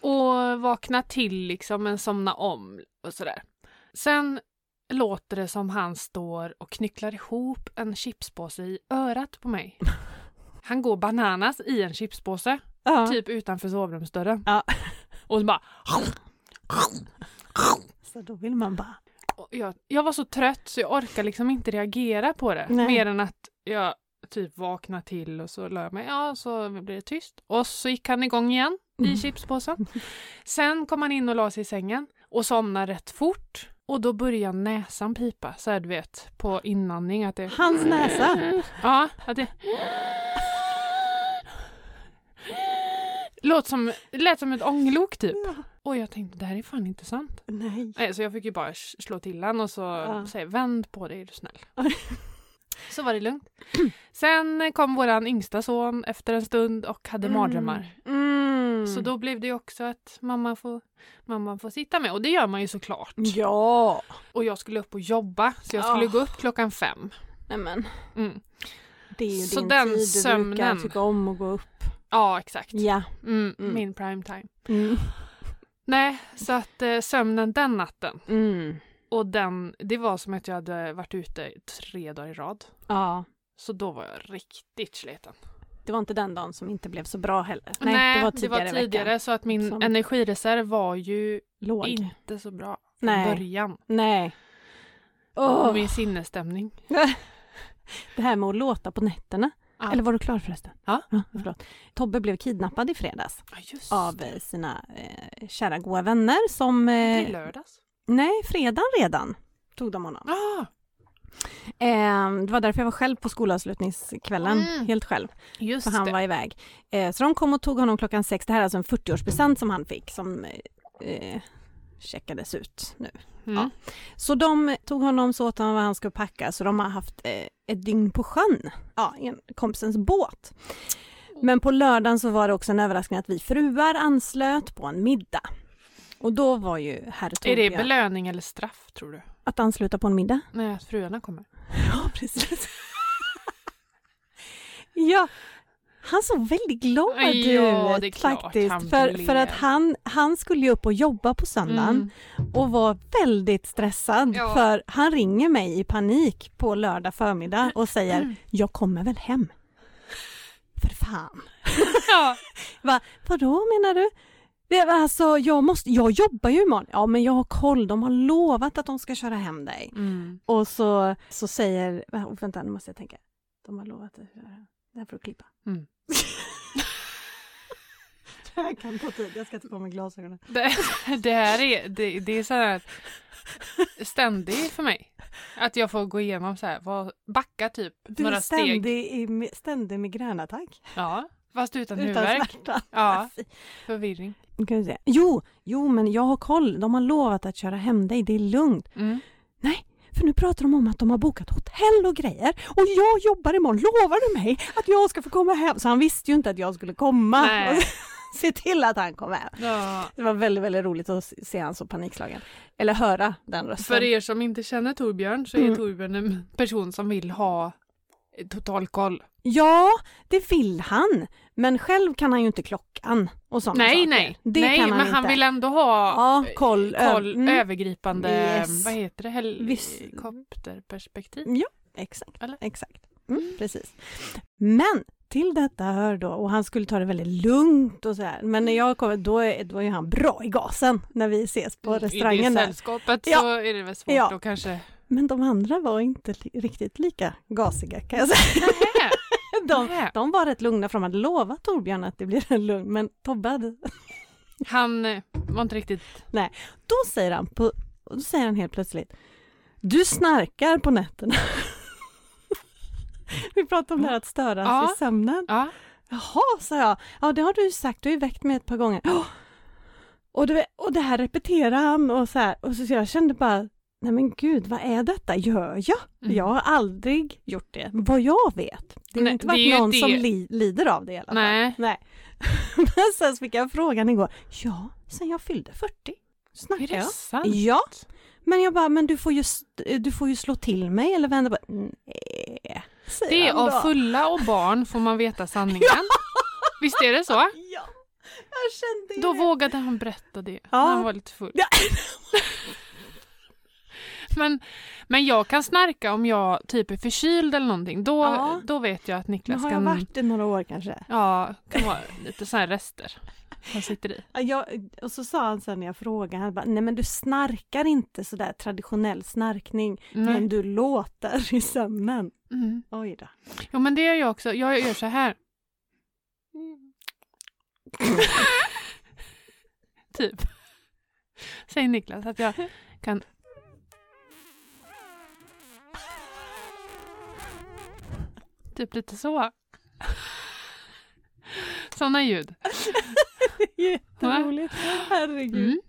[0.00, 3.42] Och vakna till liksom, men somna om och sådär.
[3.94, 4.40] Sen
[4.92, 9.78] låter det som han står och knycklar ihop en chipspåse i örat på mig.
[10.62, 13.06] Han går bananas i en chipspåse, Ja.
[13.06, 14.42] typ utanför sovrumsdörren.
[14.46, 14.62] Ja.
[15.26, 15.62] Och så bara...
[18.02, 18.94] Så då vill man bara...
[19.50, 22.66] Jag, jag var så trött så jag orkar liksom inte reagera på det.
[22.70, 22.86] Nej.
[22.86, 23.94] Mer än att jag
[24.30, 27.34] typ vaknade till och så la jag mig, ja så blev det tyst.
[27.46, 29.16] Och så gick han igång igen i Mm.
[29.16, 29.86] chipspåsen.
[30.44, 33.68] Sen kom han in och la sig i sängen och somnade rätt fort.
[33.86, 37.24] Och då började näsan pipa, så här du vet, på inandning.
[37.24, 37.52] Att det...
[37.58, 38.38] Hans näsa?
[38.82, 39.46] Ja, att det...
[43.42, 45.36] Låt som, lät som ett ånglok typ.
[45.82, 47.42] Och jag tänkte, det här är fan inte sant.
[47.46, 47.92] Nej.
[47.98, 50.26] Nej, så jag fick ju bara slå till han och så Ja.
[50.26, 51.58] säga vänd på dig är du snäll.
[52.90, 53.48] Så var det lugnt.
[54.12, 57.86] Sen kom våran yngsta son efter en stund och hade mardrömmar.
[58.06, 58.86] Mm.
[58.86, 60.80] Så då blev det ju också att mamma får,
[61.24, 63.14] mamma får sitta med och det gör man ju såklart.
[63.16, 64.02] Ja!
[64.32, 66.10] Och jag skulle upp och jobba så jag skulle Ah.
[66.12, 67.10] gå upp klockan fem.
[67.48, 68.40] Nej men, Mm.
[69.18, 69.92] det är ju Så din den tid.
[69.94, 70.82] Du brukar sömnen.
[70.82, 71.62] tycka om att gå upp.
[72.10, 72.72] Ja exakt.
[72.74, 73.02] Ja.
[73.22, 73.74] Mm, Mm.
[73.74, 74.44] Min prime time.
[74.68, 74.96] Mm.
[75.84, 78.76] Nej, så att eh, sömnen den natten Mm.
[79.08, 81.50] och den, det var som att jag hade varit ute
[81.82, 82.64] tre dagar i rad.
[82.86, 83.24] Ja.
[83.56, 85.32] Så då var jag riktigt sliten.
[85.84, 87.72] Det var inte den dagen som inte blev så bra heller.
[87.80, 89.20] Nej, det var tidigare, i veckan.
[89.20, 91.88] så att min Som- energireserv var ju Låg.
[91.88, 93.34] inte så bra från Nej.
[93.36, 93.76] början.
[93.86, 94.36] Nej.
[95.34, 96.70] Och Åh, min sinnesstämning.
[98.16, 99.50] det här med att låta på nätterna.
[99.78, 99.92] Ja.
[99.92, 100.72] Eller var du klar förresten?
[100.84, 101.02] Ja.
[101.32, 101.62] förlåt.
[101.94, 103.38] Tobbe blev kidnappad i fredags
[103.90, 106.88] Ja, av sina eh, kära goda vänner som...
[106.88, 107.78] Eh, lördags.
[108.06, 109.36] nej, fredagen redan
[109.76, 110.22] tog de honom.
[110.28, 110.66] Ah,
[111.78, 114.86] Eh, det var därför jag var själv på skolavslutningskvällen, Mm.
[114.86, 115.28] helt själv.
[115.58, 116.12] just För han det.
[116.12, 116.58] var iväg.
[116.90, 118.46] Eh, så de kom och tog honom klockan sex.
[118.46, 120.44] Det här är alltså en 40-årspresent som han fick som
[121.00, 121.40] eh,
[121.98, 123.10] checkades ut nu.
[123.46, 123.70] Mm.
[124.16, 127.20] Så de tog honom så åt honom vad han skulle packa så de har haft
[127.24, 128.70] eh, ett dygn på sjön.
[128.94, 130.54] Ja, i en kompisens båt.
[131.42, 135.02] Men på lördagen så var det också en överraskning att vi fruar anslöt på en
[135.02, 135.40] middag.
[136.18, 139.22] Och då var ju herr Är det Torbjörn belöning eller straff tror du?
[139.44, 140.40] att ansluta på en middag.
[140.52, 141.44] Nej, att fruarna kommer.
[141.92, 142.68] Ja, precis.
[144.94, 145.28] ja,
[146.10, 148.72] han såg väldigt glad Ja, ut det är klart faktiskt.
[148.72, 152.52] han För, för att han, han skulle ju upp och jobba på söndagen Mm.
[152.54, 154.54] och var väldigt stressad Ja.
[154.54, 158.34] för han ringer mig i panik på lördag förmiddag och säger Mm.
[158.50, 159.48] jag kommer väl hem.
[160.82, 161.42] För fan.
[162.08, 162.36] Ja.
[162.82, 164.10] Va, vadå menar du?
[164.68, 166.86] Det var alltså, jag, måste, jag jobbar ju imorgon.
[166.92, 169.90] Ja men jag har koll, de har lovat att de ska köra hem dig.
[169.96, 170.40] Mm.
[170.46, 172.04] Och så, så säger,
[172.40, 173.16] vänta nu måste jag tänka.
[173.66, 174.66] De har lovat att köra hem.
[174.98, 175.44] Det här får du klippa.
[175.66, 175.86] Mm.
[178.54, 180.38] det här kan ta tid, jag ska ta på mig glasögonen.
[180.46, 180.70] Det,
[181.18, 182.82] det här är, det, det är så här
[184.02, 185.12] ständigt för mig.
[185.56, 188.58] Att jag får gå igenom så här, vad, backa typ Du några är steg.
[188.58, 190.82] ständig, i, ständig migränattack.
[190.94, 192.50] Ja, fast utan, Utan huvudvärk.
[192.50, 192.82] smärta.
[192.90, 193.28] Ja,
[193.86, 194.34] förvirring.
[194.64, 194.98] Ska vi se.
[195.04, 196.80] Jo, jo men jag har koll.
[196.80, 198.88] De har lovat att köra hem dig, det är lugnt.
[198.96, 199.20] Mm.
[200.18, 203.54] För nu pratar de om att de har bokat hotell och grejer och jag jobbar
[203.56, 205.78] imorgon, lovar du mig att jag ska få komma hem?
[205.78, 207.80] Så han visste ju inte att jag skulle komma Nej.
[208.34, 209.48] se till att han kom hem.
[209.60, 210.04] Ja.
[210.16, 212.40] Det var väldigt, väldigt roligt att se han så panikslagen.
[212.78, 213.96] Eller höra den rösten.
[213.96, 215.76] För er som inte känner Torbjörn så är Mm.
[215.76, 217.72] Torbjörn en person som vill ha
[218.50, 219.22] total koll.
[219.42, 219.88] Ja,
[220.28, 221.26] det vill han.
[221.54, 224.10] Men själv kan han ju inte klockan och sådana Nej, saker.
[224.10, 225.12] nej, Det nej han men inte.
[225.12, 226.94] han vill ändå ha Ja, koll.
[226.94, 227.48] ö- koll mm.
[227.60, 228.84] övergripande, Yes.
[228.84, 231.46] vad heter det, helikopterperspektiv.
[231.48, 231.66] Ja,
[231.96, 232.42] exakt.
[232.42, 232.56] Eller?
[232.60, 233.02] exakt.
[233.30, 233.94] Mm, precis.
[234.56, 238.42] Men till detta hör då, och han skulle ta det väldigt lugnt och så här.
[238.42, 241.76] Men när jag kommer, då är, då är han bra i gasen när vi ses
[241.76, 243.38] på restaurangen Mm, I det sällskapet Ja.
[243.40, 244.34] så är det väl svårt Ja.
[244.34, 244.80] att kanske...
[245.08, 248.66] Men de andra var inte li- riktigt lika gasiga kan jag säga.
[249.68, 252.92] De, de var rätt lugna för de hade lovat Torbjörn att det blir en lugn,
[252.92, 253.76] men Tobbe hade...
[254.68, 256.00] Han eh, var inte riktigt...
[256.86, 257.72] Då säger han, på,
[258.10, 259.12] då säger han helt plötsligt
[259.80, 261.34] Du snarkar på nätterna.
[263.54, 264.92] Vi pratade om det här att störas Ja.
[264.92, 265.44] i sömnen.
[265.48, 265.68] Ja.
[266.10, 266.96] Jaha, sa jag.
[267.20, 268.02] Ja, det har du ju sagt.
[268.02, 269.00] Du har ju väckt mig ett par gånger.
[269.04, 269.24] Ja.
[270.32, 272.56] Och, det, och det här repeterar han och så här.
[272.60, 273.68] Och så jag kände bara,
[274.00, 275.36] nej men gud, vad är detta?
[275.36, 275.98] Gör jag?
[276.22, 276.36] Mm.
[276.36, 278.94] Jag har aldrig gjort det, vad jag vet.
[279.12, 281.16] Det har Nej, inte det är varit någon det- som li, lider av det i
[281.16, 281.34] alla fall.
[281.34, 281.74] Nej.
[281.78, 282.00] Nej.
[282.76, 284.32] Men sen fick jag frågan igår.
[284.64, 285.92] Ja, sen jag fyllde 40.
[286.06, 287.04] Är Snackar det jag?
[287.04, 287.46] sant?
[287.46, 287.80] Ja.
[288.44, 289.42] Men jag bara, men du får ju,
[289.98, 291.56] du får ju slå till mig eller vända på...
[291.68, 292.84] Nej.
[293.28, 295.82] Det är av fulla och barn får man veta sanningen.
[296.80, 297.32] Visst är det så?
[297.32, 297.50] Ja,
[298.50, 299.38] jag kände Då det.
[299.38, 300.84] vågade han berätta det Ja.
[300.84, 301.50] när han var lite full.
[301.54, 301.66] Ja.
[304.38, 304.60] Men,
[305.08, 308.04] men jag kan snarka om jag typ är förkyld eller någonting.
[308.04, 308.60] Då, Ja.
[308.64, 309.84] då vet jag att Niklas har jag kan...
[309.84, 311.04] varit i några år kanske.
[311.08, 313.12] Ja, kan vara lite så här rester
[313.72, 314.24] som sitter i.
[314.32, 314.64] Ja, Jag,
[315.02, 318.24] och så sa han sen när jag frågade, han bara, nej men du snarkar inte
[318.24, 320.48] sådär traditionell snarkning, men Nej.
[320.48, 322.30] du låter i sömnen.
[322.50, 322.82] Mm.
[322.90, 323.26] Oj då.
[323.72, 324.52] Jo men det gör jag också.
[324.54, 325.34] Jag gör så här.
[330.14, 330.40] typ.
[331.66, 332.54] Säger Niklas att jag
[333.00, 333.22] kan...
[338.78, 339.50] Typ lite så.
[341.96, 342.54] Sådana ljud.
[343.76, 344.74] Jätteroligt.
[345.10, 345.54] Herregud.
[345.64, 345.80] Mm.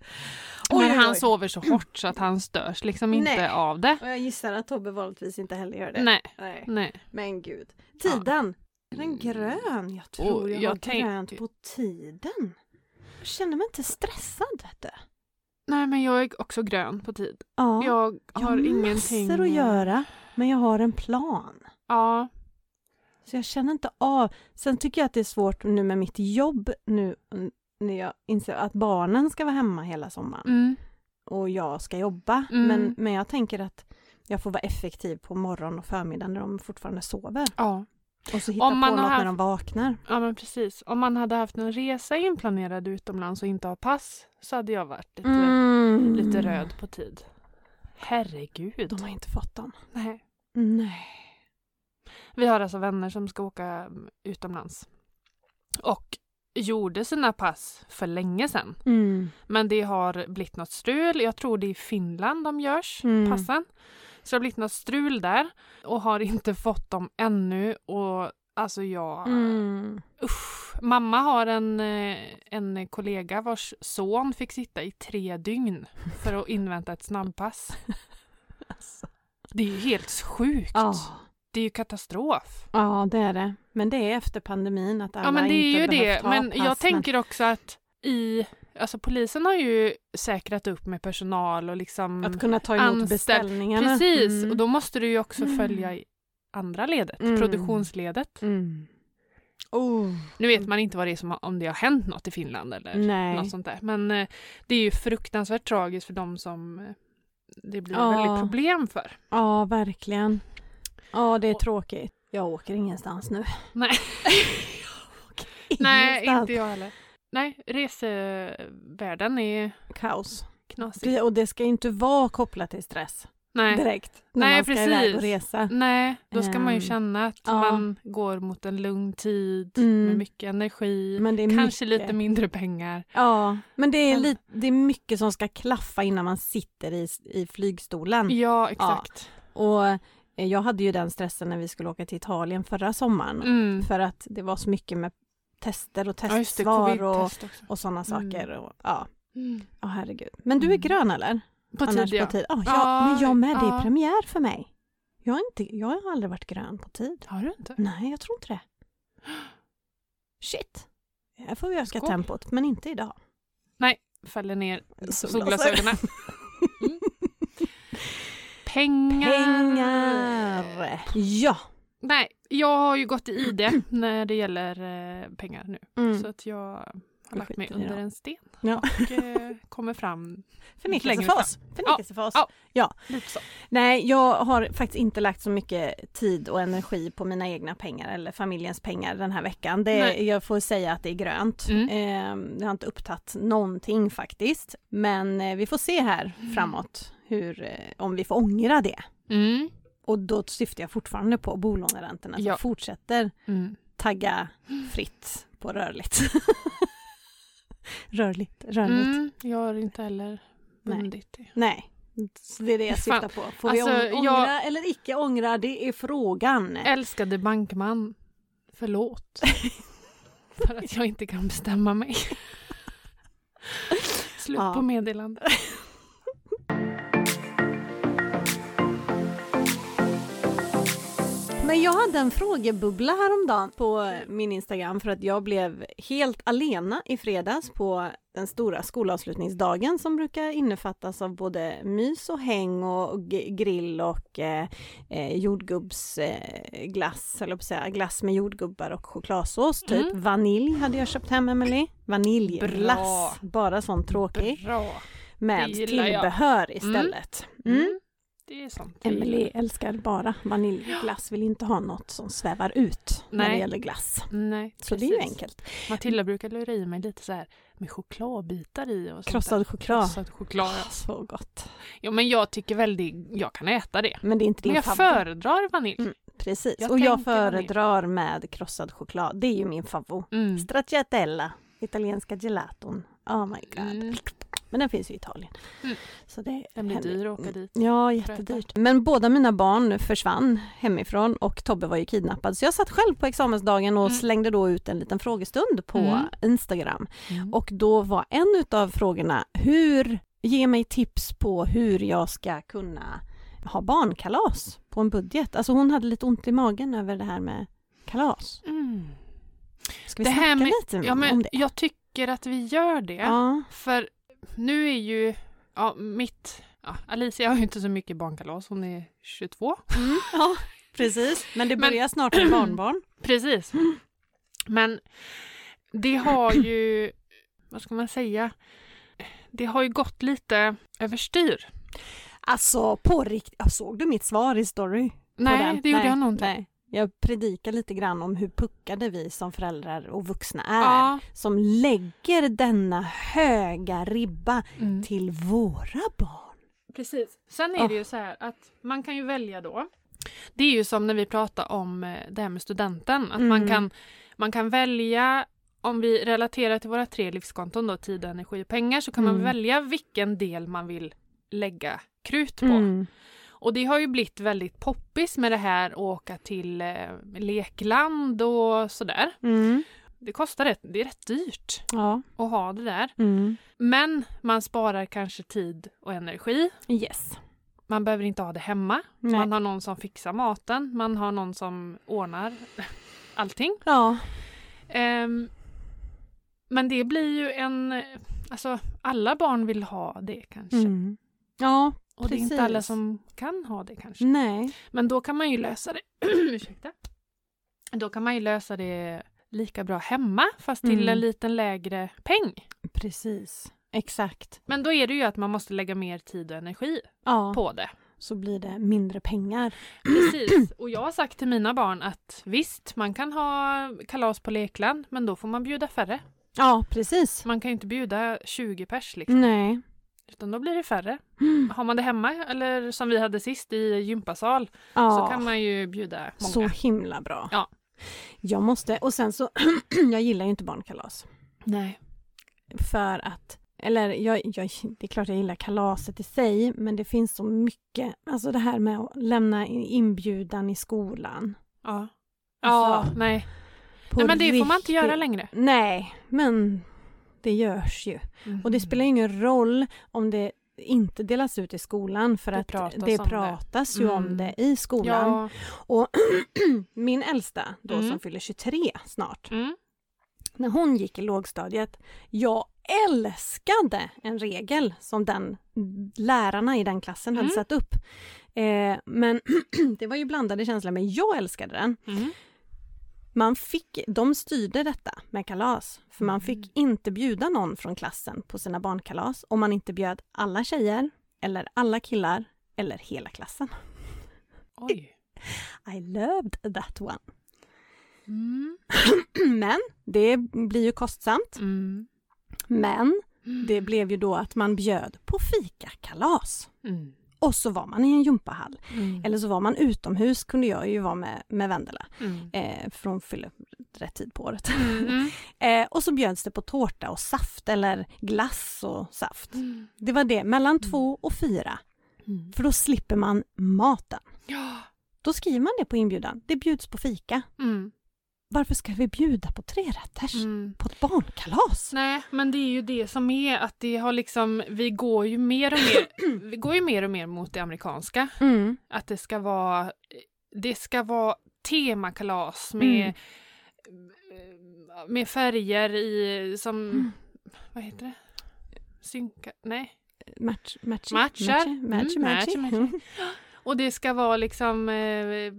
[0.72, 1.16] Oj, Men han oj.
[1.16, 3.50] sover så hårt så att han störs liksom inte Nej.
[3.50, 3.98] av det.
[4.02, 6.04] Och jag gissar att Tobbe vanligtvis inte heller gör det.
[6.04, 6.64] Nej, Nej.
[6.68, 6.94] nej.
[7.12, 7.70] Men gud.
[8.02, 8.54] Tiden.
[8.92, 9.96] Är den grön?
[9.96, 12.54] Jag tror Och jag, jag har tänk- grönt på tiden.
[13.20, 14.90] Jag känner mig inte stressad vet du.
[15.68, 17.42] Nej men jag är också grön på tid.
[17.56, 17.84] Ja.
[17.86, 19.28] Jag jag har har ingenting...
[19.28, 20.04] massor att göra,
[20.36, 21.60] men jag har en plan.
[21.88, 22.28] Ja.
[23.30, 24.34] Så jag känner inte av.
[24.56, 27.16] Sen tycker jag att det är svårt nu med mitt jobb nu
[27.80, 30.76] när jag inser att barnen ska vara hemma hela sommaren Mm.
[31.26, 32.46] och jag ska jobba.
[32.52, 32.68] Mm.
[32.68, 33.86] Men, men jag tänker att
[34.28, 37.48] jag får vara effektiv på morgon och förmiddag när de fortfarande sover.
[37.58, 37.86] Ja.
[38.34, 39.98] Och så hitta Om man på något haft- när de vaknar.
[40.10, 40.84] ja, men precis.
[40.86, 44.86] Om man hade haft en resa inplanerad utomlands och inte har pass så hade jag
[44.86, 46.16] varit lite, Mm.
[46.16, 47.22] lite röd på tid.
[47.98, 48.90] Herregud.
[48.90, 49.72] De har inte fått dem.
[49.94, 50.24] Nej.
[50.54, 51.08] Nej.
[52.36, 54.90] Vi har alltså vänner som ska åka mm, utomlands.
[55.84, 56.18] Och
[56.56, 58.76] gjorde sina pass för länge sedan.
[58.86, 59.30] Mm.
[59.48, 61.22] Men det har blivit något strul.
[61.22, 63.32] Jag tror det är i Finland de görs, Mm.
[63.32, 63.66] passen.
[64.24, 65.50] Så det har blivit något strul där
[65.84, 67.76] och har inte fått dem ännu.
[67.86, 69.28] Och alltså jag...
[69.28, 70.02] Mm.
[70.24, 70.60] Usch.
[70.82, 75.86] Mamma har en, eh, en kollega vars son fick sitta i tre dygn
[76.24, 77.78] för att invänta ett snabbpass.
[78.68, 79.08] Alltså.
[79.52, 80.72] Det är ju helt sjukt.
[80.74, 80.94] Ja.
[81.52, 82.68] Det är ju katastrof.
[82.72, 83.54] ja, det är det.
[83.72, 86.24] Men det är efter pandemin att alla Ja men det är ju det.
[86.24, 88.46] Men pass, jag tänker också att i...
[88.80, 92.24] Alltså polisen har ju säkrat upp med personal och liksom...
[92.24, 93.88] Att kunna ta emot anställd- beställningarna.
[93.88, 94.52] Precis, Mm.
[94.52, 95.58] och då måste du ju också Mm.
[95.58, 96.06] följa i
[96.54, 97.40] andra ledet, Mm.
[97.42, 98.42] produktionsledet.
[98.42, 98.88] Mm.
[99.72, 100.08] Oh.
[100.38, 102.74] Nu vet man inte vad det är som, om det har hänt något i Finland
[102.74, 103.36] eller Nej.
[103.36, 103.80] något sånt där.
[103.82, 104.28] Men eh,
[104.68, 106.86] det är ju fruktansvärt tragiskt för de som eh,
[107.64, 108.10] det blir Ja.
[108.12, 109.12] väldigt problem för.
[109.30, 110.40] Ja, verkligen.
[111.12, 112.14] Ja, det är Och- tråkigt.
[112.32, 113.44] Jag åker ingenstans nu.
[113.74, 113.92] Nej.
[115.80, 116.92] Nej, inte jag heller.
[117.32, 120.44] Nej, resevärlden är Kaos.
[120.68, 121.12] knasig.
[121.14, 123.76] Det- Och det ska inte vara kopplat till stress Nej.
[123.78, 124.12] direkt.
[124.34, 125.36] När Nej, man ska iväg och precis.
[125.54, 125.70] resa.
[125.72, 127.54] Nej, då ska man ju Ehm, känna att ja.
[127.54, 130.06] man går mot en lugn tid Mm.
[130.06, 131.18] med mycket energi,
[131.56, 132.02] kanske mycket.
[132.02, 133.04] lite mindre pengar.
[133.14, 136.92] Ja, men det är, Men- lite, det är mycket som ska klaffa innan man sitter
[136.92, 138.38] i, i flygstolen.
[138.38, 139.30] Ja, exakt.
[139.54, 139.98] Och eh,
[140.48, 143.42] jag hade ju den stressen när vi skulle åka till Italien förra sommaren.
[143.42, 143.84] Mm.
[143.84, 145.12] För att det var så mycket med
[145.60, 147.66] tester och Ja, testsvar och, covid-test också.
[147.70, 148.32] och sådana Mm.
[148.32, 148.50] saker.
[148.50, 149.62] Och, ja, Mm.
[149.82, 150.30] ja, herregud.
[150.44, 150.82] Men du är Mm.
[150.82, 151.40] grön eller?
[151.78, 152.26] På Annars tid, ja.
[152.26, 152.46] på tid.
[152.50, 153.50] Ja, Ja, ja, men jag med.
[153.50, 153.80] Det är ja.
[153.82, 154.74] premiär för mig.
[155.24, 157.26] Jag, är inte, jag har aldrig varit grön på tid.
[157.28, 157.76] Har du inte?
[157.78, 158.60] Nej, jag tror inte det.
[160.44, 160.88] Shit.
[161.38, 162.02] Här får vi öka Skål.
[162.10, 163.14] tempot, men inte idag.
[164.28, 165.96] Fäller ner Solglasögonen.
[168.74, 169.32] Pengar.
[169.32, 171.02] Pengar!
[171.16, 171.58] Ja.
[172.02, 174.72] Nej, jag har ju gått i ID när det gäller
[175.22, 175.80] eh, pengar nu.
[175.98, 176.20] Mm.
[176.22, 176.92] Så att jag
[177.30, 178.02] har lagt mig under det.
[178.02, 178.78] en sten Ja.
[178.78, 180.44] och eh, kommer fram
[180.82, 181.60] Förnekelsefas.
[181.76, 182.34] Förnekelsefas.
[182.74, 182.94] Ja.
[183.08, 183.40] lite så.
[183.70, 188.14] Nej, jag har faktiskt inte lagt så mycket tid och energi på mina egna pengar
[188.14, 189.84] eller familjens pengar den här veckan.
[189.84, 190.26] Det, Nej.
[190.26, 191.68] jag får säga att det är grönt.
[191.70, 191.90] Mm.
[191.90, 194.76] Eh, jag har inte upptagit någonting faktiskt.
[194.90, 196.54] Men eh, vi får se här Mm.
[196.54, 199.00] framåt hur, eh, om vi får ångra det.
[199.30, 199.70] Mm.
[200.06, 202.58] Och då syftar jag fortfarande på bolåneräntorna som Ja.
[202.58, 203.76] fortsätter Mm.
[203.96, 204.48] tagga
[204.92, 206.20] fritt på rörligt.
[208.10, 209.06] rörligt, rörligt.
[209.06, 209.32] Mm.
[209.42, 210.40] Jag har inte heller
[210.84, 211.46] bundit det.
[211.54, 211.92] Nej,
[212.42, 213.42] så det är det jag syftar på.
[213.60, 216.78] Får Alltså, vi ång- jag- ångra eller icke ångra, det är frågan.
[216.78, 218.14] Älskade bankman,
[218.74, 219.42] förlåt.
[220.68, 222.16] För att jag inte kan bestämma mig.
[224.38, 224.74] Slut Ja.
[224.74, 225.42] på meddelande.
[231.70, 237.02] Men jag hade en frågebubbla häromdagen på min Instagram för att jag blev helt alena
[237.06, 243.30] i fredags på den stora skolavslutningsdagen som brukar innefattas av både mys och häng och
[243.30, 244.68] grill och eh,
[245.10, 250.22] eh, jordgubbsglass, eh, höll jag på säga, glass med jordgubbar och chokladsås, typ Mm.
[250.22, 251.88] vanilj hade jag köpt hem Emily.
[252.06, 254.86] Vaniljglass, bara sån tråkig, Bra.
[255.38, 256.14] med gillar jag.
[256.14, 257.46] tillbehör istället.
[257.66, 257.78] Mm.
[257.78, 258.00] Mm.
[258.50, 258.72] Det är
[259.08, 259.52] Emily gillar.
[259.60, 263.60] älskar bara vaniljglass, vill inte ha något som svävar ut när det Nej.
[263.60, 264.24] gäller glass.
[264.32, 265.62] Nej, Så det är ju enkelt.
[265.90, 270.02] Matilda brukar lura i mig lite så här med chokladbitar i och Krossad choklad.
[270.06, 270.68] Krossad choklad.
[270.84, 270.90] ja.
[270.92, 271.70] Så gott.
[272.02, 274.18] Ja men jag tycker väldigt, jag kan äta det.
[274.22, 275.14] Men det är inte din Men jag favorit.
[275.14, 275.96] föredrar vanilj.
[276.00, 276.14] Mm.
[276.38, 277.68] Precis, jag och jag tänker vanilj.
[277.68, 279.40] föredrar med krossad choklad.
[279.40, 280.32] Det är ju min favorit.
[280.32, 280.60] Mm.
[280.60, 283.04] Stracciatella, italienska gelaton.
[283.30, 283.92] Oh my god.
[283.92, 284.16] Mm.
[284.70, 285.52] Men den finns ju i Italien.
[285.84, 285.96] Mm.
[286.28, 287.72] Så det Den blir dyr att åka dit.
[287.74, 288.76] Ja, jättedyrt.
[288.78, 292.58] Men båda mina barn försvann hemifrån och Tobbe var ju kidnappad.
[292.58, 294.18] Så jag satt själv på examensdagen och Mm.
[294.20, 296.26] slängde då ut en liten frågestund på Mm.
[296.42, 297.08] Instagram.
[297.30, 297.54] Mm.
[297.54, 303.22] Och då var en utav frågorna, hur, ge mig tips på hur jag ska kunna
[303.66, 305.56] ha barnkalas på en budget.
[305.56, 307.66] Alltså hon hade lite ont i magen över det här med
[308.06, 308.62] kalas.
[308.66, 309.08] Mm.
[310.08, 311.50] Ska vi Det snacka med- lite Ja, om men det?
[311.52, 313.14] jag tycker att vi gör det.
[313.14, 313.62] Ja.
[313.72, 314.10] För
[314.56, 315.34] nu är ju,
[315.76, 319.76] ja mitt, ja, Alicia har ju inte så mycket barnkalas, hon är 22.
[319.98, 320.56] Mm, ja,
[320.94, 321.46] precis.
[321.56, 323.02] Men det Men- börjar snart med barnbarn.
[323.24, 323.72] Precis.
[324.68, 325.00] Men
[325.92, 327.12] det har ju,
[327.70, 328.52] vad ska man säga,
[329.52, 331.68] det har ju gått lite överstyr.
[332.42, 335.12] Alltså på riktigt, såg du mitt svar i story?
[335.36, 336.46] Nej, det gjorde nej, jag nog inte.
[336.46, 336.66] Nej.
[336.92, 340.82] Jag predikar lite grann om hur puckade vi som föräldrar och vuxna är.
[340.82, 341.20] Ja.
[341.34, 345.04] Som lägger denna höga ribba Mm.
[345.04, 346.56] till våra barn.
[346.96, 347.30] Precis.
[347.50, 349.88] Sen är det ju så här att man kan ju välja då.
[350.54, 353.32] Det är ju som när vi pratar om eh, det här med studenten.
[353.32, 353.68] Att man, Mm.
[353.68, 353.90] kan,
[354.36, 355.46] man kan välja,
[355.82, 359.34] om vi relaterar till våra tre livskonton då, tid, energi och pengar, så kan man
[359.36, 359.46] Mm.
[359.46, 361.14] välja vilken del man vill
[361.52, 362.66] lägga krut på.
[363.60, 368.42] Och det har ju blivit väldigt poppis med det här att åka till eh, lekland
[368.42, 369.32] och sådär.
[369.44, 369.84] Mm.
[370.20, 372.22] Det kostar rätt, det är rätt dyrt Ja.
[372.38, 373.10] att ha det där.
[373.18, 373.56] Mm.
[373.78, 376.70] Men man sparar kanske tid och energi.
[376.88, 377.32] Yes.
[377.88, 379.02] Man behöver inte ha det hemma.
[379.20, 379.32] Nej.
[379.40, 382.54] Man har någon som fixar maten, man har någon som ordnar
[383.36, 383.78] allting.
[383.86, 384.18] Ja.
[384.90, 385.50] Ehm,
[386.70, 388.04] men det blir ju en...
[388.52, 390.78] Alltså, alla barn vill ha det kanske.
[390.78, 391.18] Mm.
[391.58, 392.60] Ja, och det är inte precis.
[392.66, 394.26] alla som kan ha det kanske.
[394.26, 394.74] nej.
[394.92, 396.00] Men då kan man ju lösa det.
[396.26, 396.92] Ursäkta.
[397.92, 401.10] Då kan man ju lösa det lika bra hemma fast till Mm.
[401.10, 402.54] en liten lägre peng.
[402.94, 403.74] Precis.
[403.92, 404.62] Exakt.
[404.66, 407.72] Men då är det ju att man måste lägga mer tid och energi Ja, på
[407.74, 407.90] det.
[408.18, 409.74] så blir det mindre pengar.
[410.04, 410.72] Precis.
[410.72, 415.06] Och jag har sagt till mina barn att visst, man kan ha kalas på lekland
[415.10, 416.20] men då får man bjuda färre.
[416.58, 417.46] Ja, precis.
[417.46, 419.82] Man kan ju inte bjuda 20 pers liksom, Nej.
[420.32, 421.18] Utan då blir det färre.
[421.42, 421.70] Mm.
[421.76, 425.12] Har man det hemma eller som vi hade sist i gympasal Ja.
[425.12, 426.70] så kan man ju bjuda Så många.
[426.70, 427.50] himla bra.
[427.52, 427.70] Ja.
[428.42, 429.50] Jag måste, och sen så,
[430.12, 431.26] jag gillar ju inte barnkalas.
[431.64, 432.00] Nej.
[432.92, 437.06] För att, eller jag, jag, det är klart jag gillar kalaset i sig, men det
[437.06, 441.56] finns så mycket, alltså det här med att lämna in- inbjudan i skolan.
[441.84, 442.08] Ja.
[442.62, 443.46] Ja, Alltså, nej.
[444.10, 444.28] På nej.
[444.28, 445.48] Men det får man inte göra riktigt- längre.
[445.52, 446.82] Nej, men
[447.44, 448.20] det görs ju.
[448.64, 452.68] Och det spelar ingen roll om det inte delas ut i skolan för Det att
[452.68, 453.30] pratas det om det.
[453.30, 454.38] pratas ju om Mm.
[454.38, 455.32] det i skolan.
[455.32, 455.50] Ja.
[455.88, 456.08] Och
[456.94, 458.10] min äldsta då Mm.
[458.10, 459.76] som fyller 23 snart, Mm.
[460.56, 461.98] när hon gick i lågstadiet,
[462.30, 462.66] jag
[463.10, 465.58] älskade en regel som den
[466.18, 467.56] lärarna i den klassen hade Mm.
[467.56, 467.96] satt upp.
[468.56, 469.42] Eh, men
[470.00, 471.98] det var ju blandade känslor, men jag älskade den.
[473.36, 473.46] Mm.
[473.46, 476.42] Man fick, de styrde detta med kalas, för man Mm.
[476.42, 481.10] fick inte bjuda någon från klassen på sina barnkalas om man inte bjöd alla tjejer,
[481.42, 482.44] eller alla killar,
[482.76, 483.68] eller hela klassen.
[484.76, 485.16] Oj.
[485.96, 487.20] I loved that one.
[488.28, 488.78] Mm.
[489.60, 491.58] Men det blir ju kostsamt.
[491.60, 492.08] Mm.
[492.68, 493.22] Men
[493.68, 496.70] det blev ju då att man bjöd på fikakalas.
[496.84, 497.14] Mm.
[497.40, 498.80] Och så var man i en gympahall.
[498.94, 499.26] Mm.
[499.26, 502.06] Eller så var man utomhus, kunde jag ju vara med, med Vendela.
[502.20, 502.50] Mm.
[502.54, 503.52] Eh, för hon fyller
[503.98, 504.70] rätt tid på året.
[504.70, 505.30] Mm.
[505.62, 509.54] Eh, och så bjöds det på tårta och saft eller glass och saft.
[509.54, 509.88] Mm.
[509.98, 511.80] Det var det, mellan två och fyra.
[512.28, 512.54] Mm.
[512.54, 514.20] För då slipper man maten.
[514.48, 514.76] Ja.
[515.22, 516.42] Då skriver man det på inbjudan.
[516.46, 517.42] Det bjuds på fika.
[518.52, 520.36] Varför ska vi bjuda på trerätters?
[520.36, 520.74] Mm.
[520.78, 521.94] På ett barnkalas?
[521.94, 525.38] Nej, men det är ju det som är att det har liksom, vi går ju
[525.38, 528.28] mer och mer, vi går ju mer och mer mot det amerikanska.
[528.42, 528.78] Mm.
[528.90, 529.92] Att det ska vara,
[530.56, 533.14] det ska vara temakalas med,
[533.90, 535.14] Mm.
[535.14, 537.12] med färger i, som, Mm.
[537.74, 538.14] vad heter det?
[539.02, 539.94] Synka, nej.
[540.40, 541.88] Match, matchy, Matchar.
[541.90, 543.00] matchy, matchy, Mm, matchy.
[543.54, 545.52] Och det ska vara liksom eh,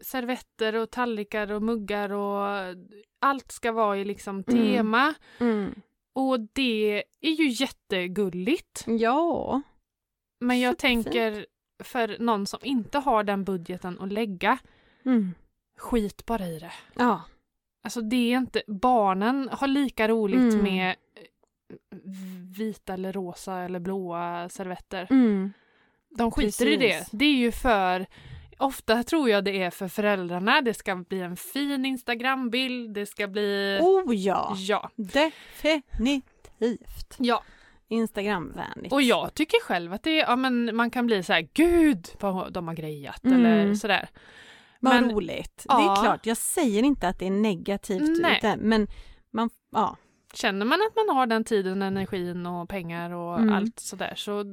[0.00, 2.74] servetter och tallrikar och muggar och
[3.20, 5.14] allt ska vara i liksom tema.
[5.40, 5.74] Mm.
[6.14, 8.84] Och det är ju jättegulligt.
[8.86, 9.62] Ja.
[10.40, 11.04] Men jag Superfint.
[11.12, 11.46] tänker
[11.84, 14.58] för någon som inte har den budgeten att lägga,
[15.04, 15.34] Mm.
[15.78, 16.72] skit bara i det.
[16.94, 17.22] Ja.
[17.84, 20.62] Alltså det är inte, barnen har lika roligt Mm.
[20.62, 21.98] med eh,
[22.58, 25.06] vita eller rosa eller blåa servetter.
[25.10, 25.52] Mm.
[26.18, 26.88] De skiter i det.
[26.92, 27.10] Precis.
[27.10, 28.06] Det är ju för
[28.58, 30.60] Ofta tror jag det är för föräldrarna.
[30.62, 32.94] Det ska bli en fin Instagrambild.
[32.94, 33.78] Det ska bli...
[33.82, 34.54] Oh ja.
[34.56, 34.90] Ja.
[34.96, 37.16] Definitivt.
[37.18, 37.42] ja.
[37.90, 38.92] Instagramvänligt.
[38.92, 42.08] Och jag tycker själv att det är, ja, men man kan bli så här, gud
[42.20, 43.46] vad de har grejat Mm.
[43.46, 44.08] eller sådär.
[44.80, 45.56] Vad men- roligt.
[45.56, 45.98] Det Ja.
[45.98, 48.36] är klart, jag säger inte att det är negativt, Nej.
[48.38, 48.86] utan- men
[49.30, 49.96] man, ja.
[50.34, 53.54] Känner man att man har den tiden, energin och pengar och Mm.
[53.54, 54.44] allt sådär så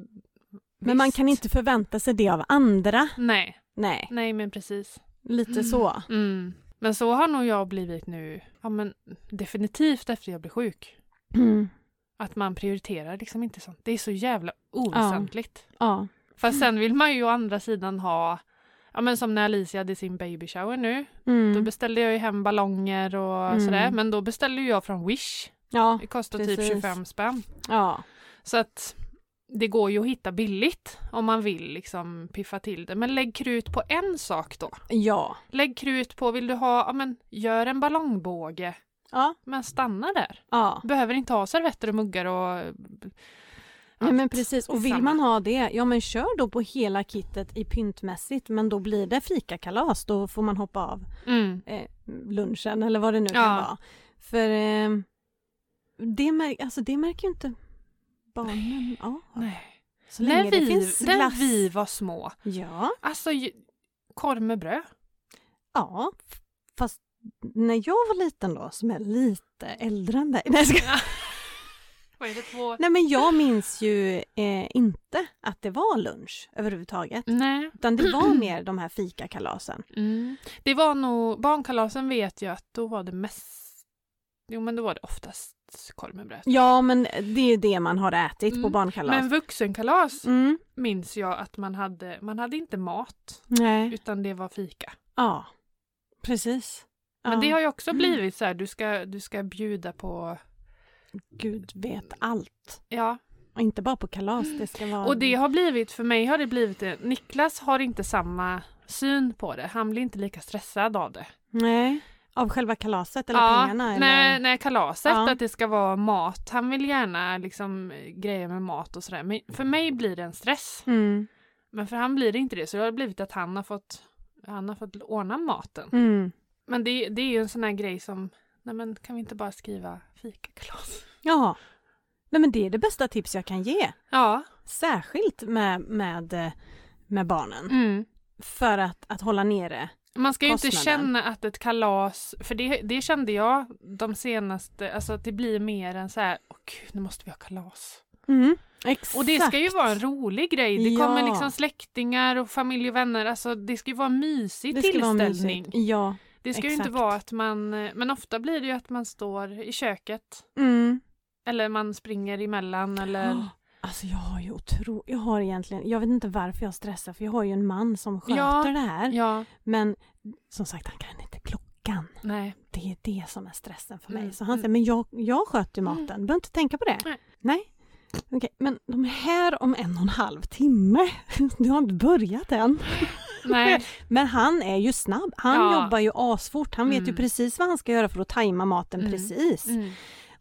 [0.79, 3.07] Men man kan inte förvänta sig det av andra.
[3.17, 4.99] Nej, Nej, nej men precis.
[5.21, 6.01] lite så.
[6.09, 6.53] Mm.
[6.79, 8.93] Men så har nog jag blivit nu, ja men
[9.29, 10.95] definitivt efter jag blev sjuk.
[11.35, 11.69] Mm.
[12.17, 13.79] Att man prioriterar liksom inte sånt.
[13.83, 15.65] Det är så jävla oväsentligt.
[15.79, 16.07] Ja.
[16.38, 18.39] Fast sen vill man ju å andra sidan ha,
[18.93, 21.05] ja men som när Alicia hade sin baby shower nu.
[21.23, 21.63] Då Mm.
[21.63, 23.59] beställde jag ju hem ballonger och Mm.
[23.65, 23.91] sådär.
[23.91, 25.49] Men då beställde jag från Wish.
[25.69, 25.97] Ja.
[26.01, 26.57] Det kostar Precis.
[26.57, 27.43] typ 25 spänn.
[27.69, 28.03] ja.
[28.43, 28.95] Så att
[29.47, 32.95] det går ju att hitta billigt om man vill liksom piffa till det.
[32.95, 34.69] Men lägg krut på en sak då.
[34.89, 35.36] Ja.
[35.49, 38.75] Lägg krut på, vill du ha, ja men gör en ballongbåge.
[39.12, 39.36] Ja.
[39.43, 40.39] Men stanna där.
[40.51, 40.81] Ja.
[40.84, 42.73] Behöver inte ha servetter och muggar och
[43.99, 47.58] Ja men precis, och vill man ha det, ja men kör då på hela kittet
[47.58, 51.62] i pyntmässigt men då blir det fikakalas, då får man hoppa av Mm.
[51.65, 51.81] eh,
[52.29, 53.55] lunchen eller vad det nu kan Ja.
[53.55, 53.77] vara.
[54.19, 54.89] För eh,
[55.97, 57.53] det, mär, alltså, det märker ju inte
[58.36, 59.21] barnen av.
[59.34, 59.71] Nej.
[60.10, 61.34] Så länge När det vi, finns när glass.
[61.39, 63.30] vi var små, Ja, alltså
[64.13, 64.84] korv med bröd.
[65.74, 66.12] ja,
[66.78, 67.02] fast
[67.56, 70.41] när jag var liten då, som är lite äldre än dig.
[70.45, 70.88] Nej, jag ska...
[72.17, 72.76] Vad är det, två?
[72.80, 77.24] Nej men jag minns ju eh, inte att det var lunch överhuvudtaget.
[77.28, 77.71] Nej.
[77.74, 79.84] Utan det var mer de här fikakalasen.
[79.95, 80.38] Mm.
[80.63, 83.86] Det var nog, barnkalasen vet jag att då var det mest,
[84.52, 85.54] jo men då var det oftast
[85.95, 86.41] korv med bröd.
[86.45, 87.04] Ja men
[87.36, 89.15] det är det man har ätit på Mm, barnkalas.
[89.15, 90.60] Men vuxenkalas Mm.
[90.75, 93.93] minns jag att man hade, man hade inte mat Nej.
[93.93, 94.93] utan det var fika.
[95.15, 95.45] Ja,
[96.21, 96.86] precis.
[97.23, 97.39] Men Ja.
[97.39, 100.38] det har ju också blivit så här, du ska, du ska bjuda på,
[101.32, 102.82] Gud vet allt.
[102.89, 103.17] ja.
[103.54, 105.06] Och inte bara på kalas, det ska vara...
[105.06, 107.04] Och det har blivit, för mig har det blivit det.
[107.04, 109.67] Niklas har inte samma syn på det.
[109.67, 111.28] Han blir inte lika stressad av det.
[111.49, 111.99] Nej,
[112.36, 113.89] av själva kalaset eller pengarna?
[113.89, 114.00] Eller?
[114.00, 115.32] nej, nej, kalaset, Ja.
[115.32, 116.50] att det ska vara mat.
[116.50, 119.24] Han vill gärna liksom grejer med mat och sådär.
[119.24, 120.84] Men för mig blir det en stress.
[120.86, 121.28] Mm.
[121.71, 122.67] Men för han blir det inte det.
[122.67, 124.02] Så det har blivit att han har fått,
[124.48, 125.89] han har fått ordna maten.
[125.91, 126.32] Mm.
[126.67, 128.30] Men det, det är ju en sån här grej som,
[128.63, 131.06] nej men kan vi inte bara skriva fikakalas?
[131.21, 131.56] Ja.
[132.30, 133.91] Nej men det är det bästa tips jag kan ge.
[134.12, 134.43] Ja.
[134.65, 136.52] Särskilt med, med,
[137.08, 137.65] med barnen.
[137.71, 138.06] Mm.
[138.39, 139.89] För att, att hålla nere.
[140.15, 140.99] Man ska ju inte Kostnaden.
[141.06, 143.65] känna att ett kalas, för det, det kände jag
[143.99, 147.32] de senaste, alltså att det blir mer än så här, åh gud nu måste vi
[147.32, 148.04] ha kalas.
[148.28, 148.58] Mm.
[148.86, 149.17] Exakt.
[149.17, 151.28] Och det ska ju vara en rolig grej, det kommer Ja.
[151.30, 155.62] liksom släktingar och familj och vänner, alltså det ska ju vara en mysig det tillställning.
[155.62, 155.69] mysigt.
[155.73, 156.15] Ja.
[156.41, 156.93] det ska ju inte exakt.
[157.01, 160.99] vara att man, men ofta blir det ju att man står i köket Mm.
[161.47, 163.49] eller man springer emellan eller Ja.
[163.86, 165.04] Alltså jag har ju otro...
[165.06, 165.89] Jag har egentligen...
[165.89, 168.63] Jag vet inte varför jag stressar för jag har ju en man som sköter Ja.
[168.63, 169.10] det här.
[169.12, 169.95] ja, Men
[170.50, 172.08] som sagt, han kan inte klockan.
[172.21, 172.56] nej.
[172.71, 174.21] Det är det som är stressen för mig.
[174.21, 174.62] Mm, Så han mm.
[174.62, 176.06] säger, men jag, jag sköter ju maten.
[176.08, 176.98] Du behöver inte tänka på det.
[177.06, 177.17] Nej.
[177.39, 177.71] Nej.
[178.32, 181.00] Okej, men de här om en och en halv timme,
[181.58, 182.80] du har inte börjat än.
[183.45, 183.86] nej.
[184.08, 185.32] Men han är ju snabb.
[185.38, 185.84] Han Ja.
[185.84, 186.76] jobbar ju asfort.
[186.76, 187.15] Han vet ju Mm.
[187.15, 189.12] precis vad han ska göra för att tajma maten Mm.
[189.12, 189.67] precis.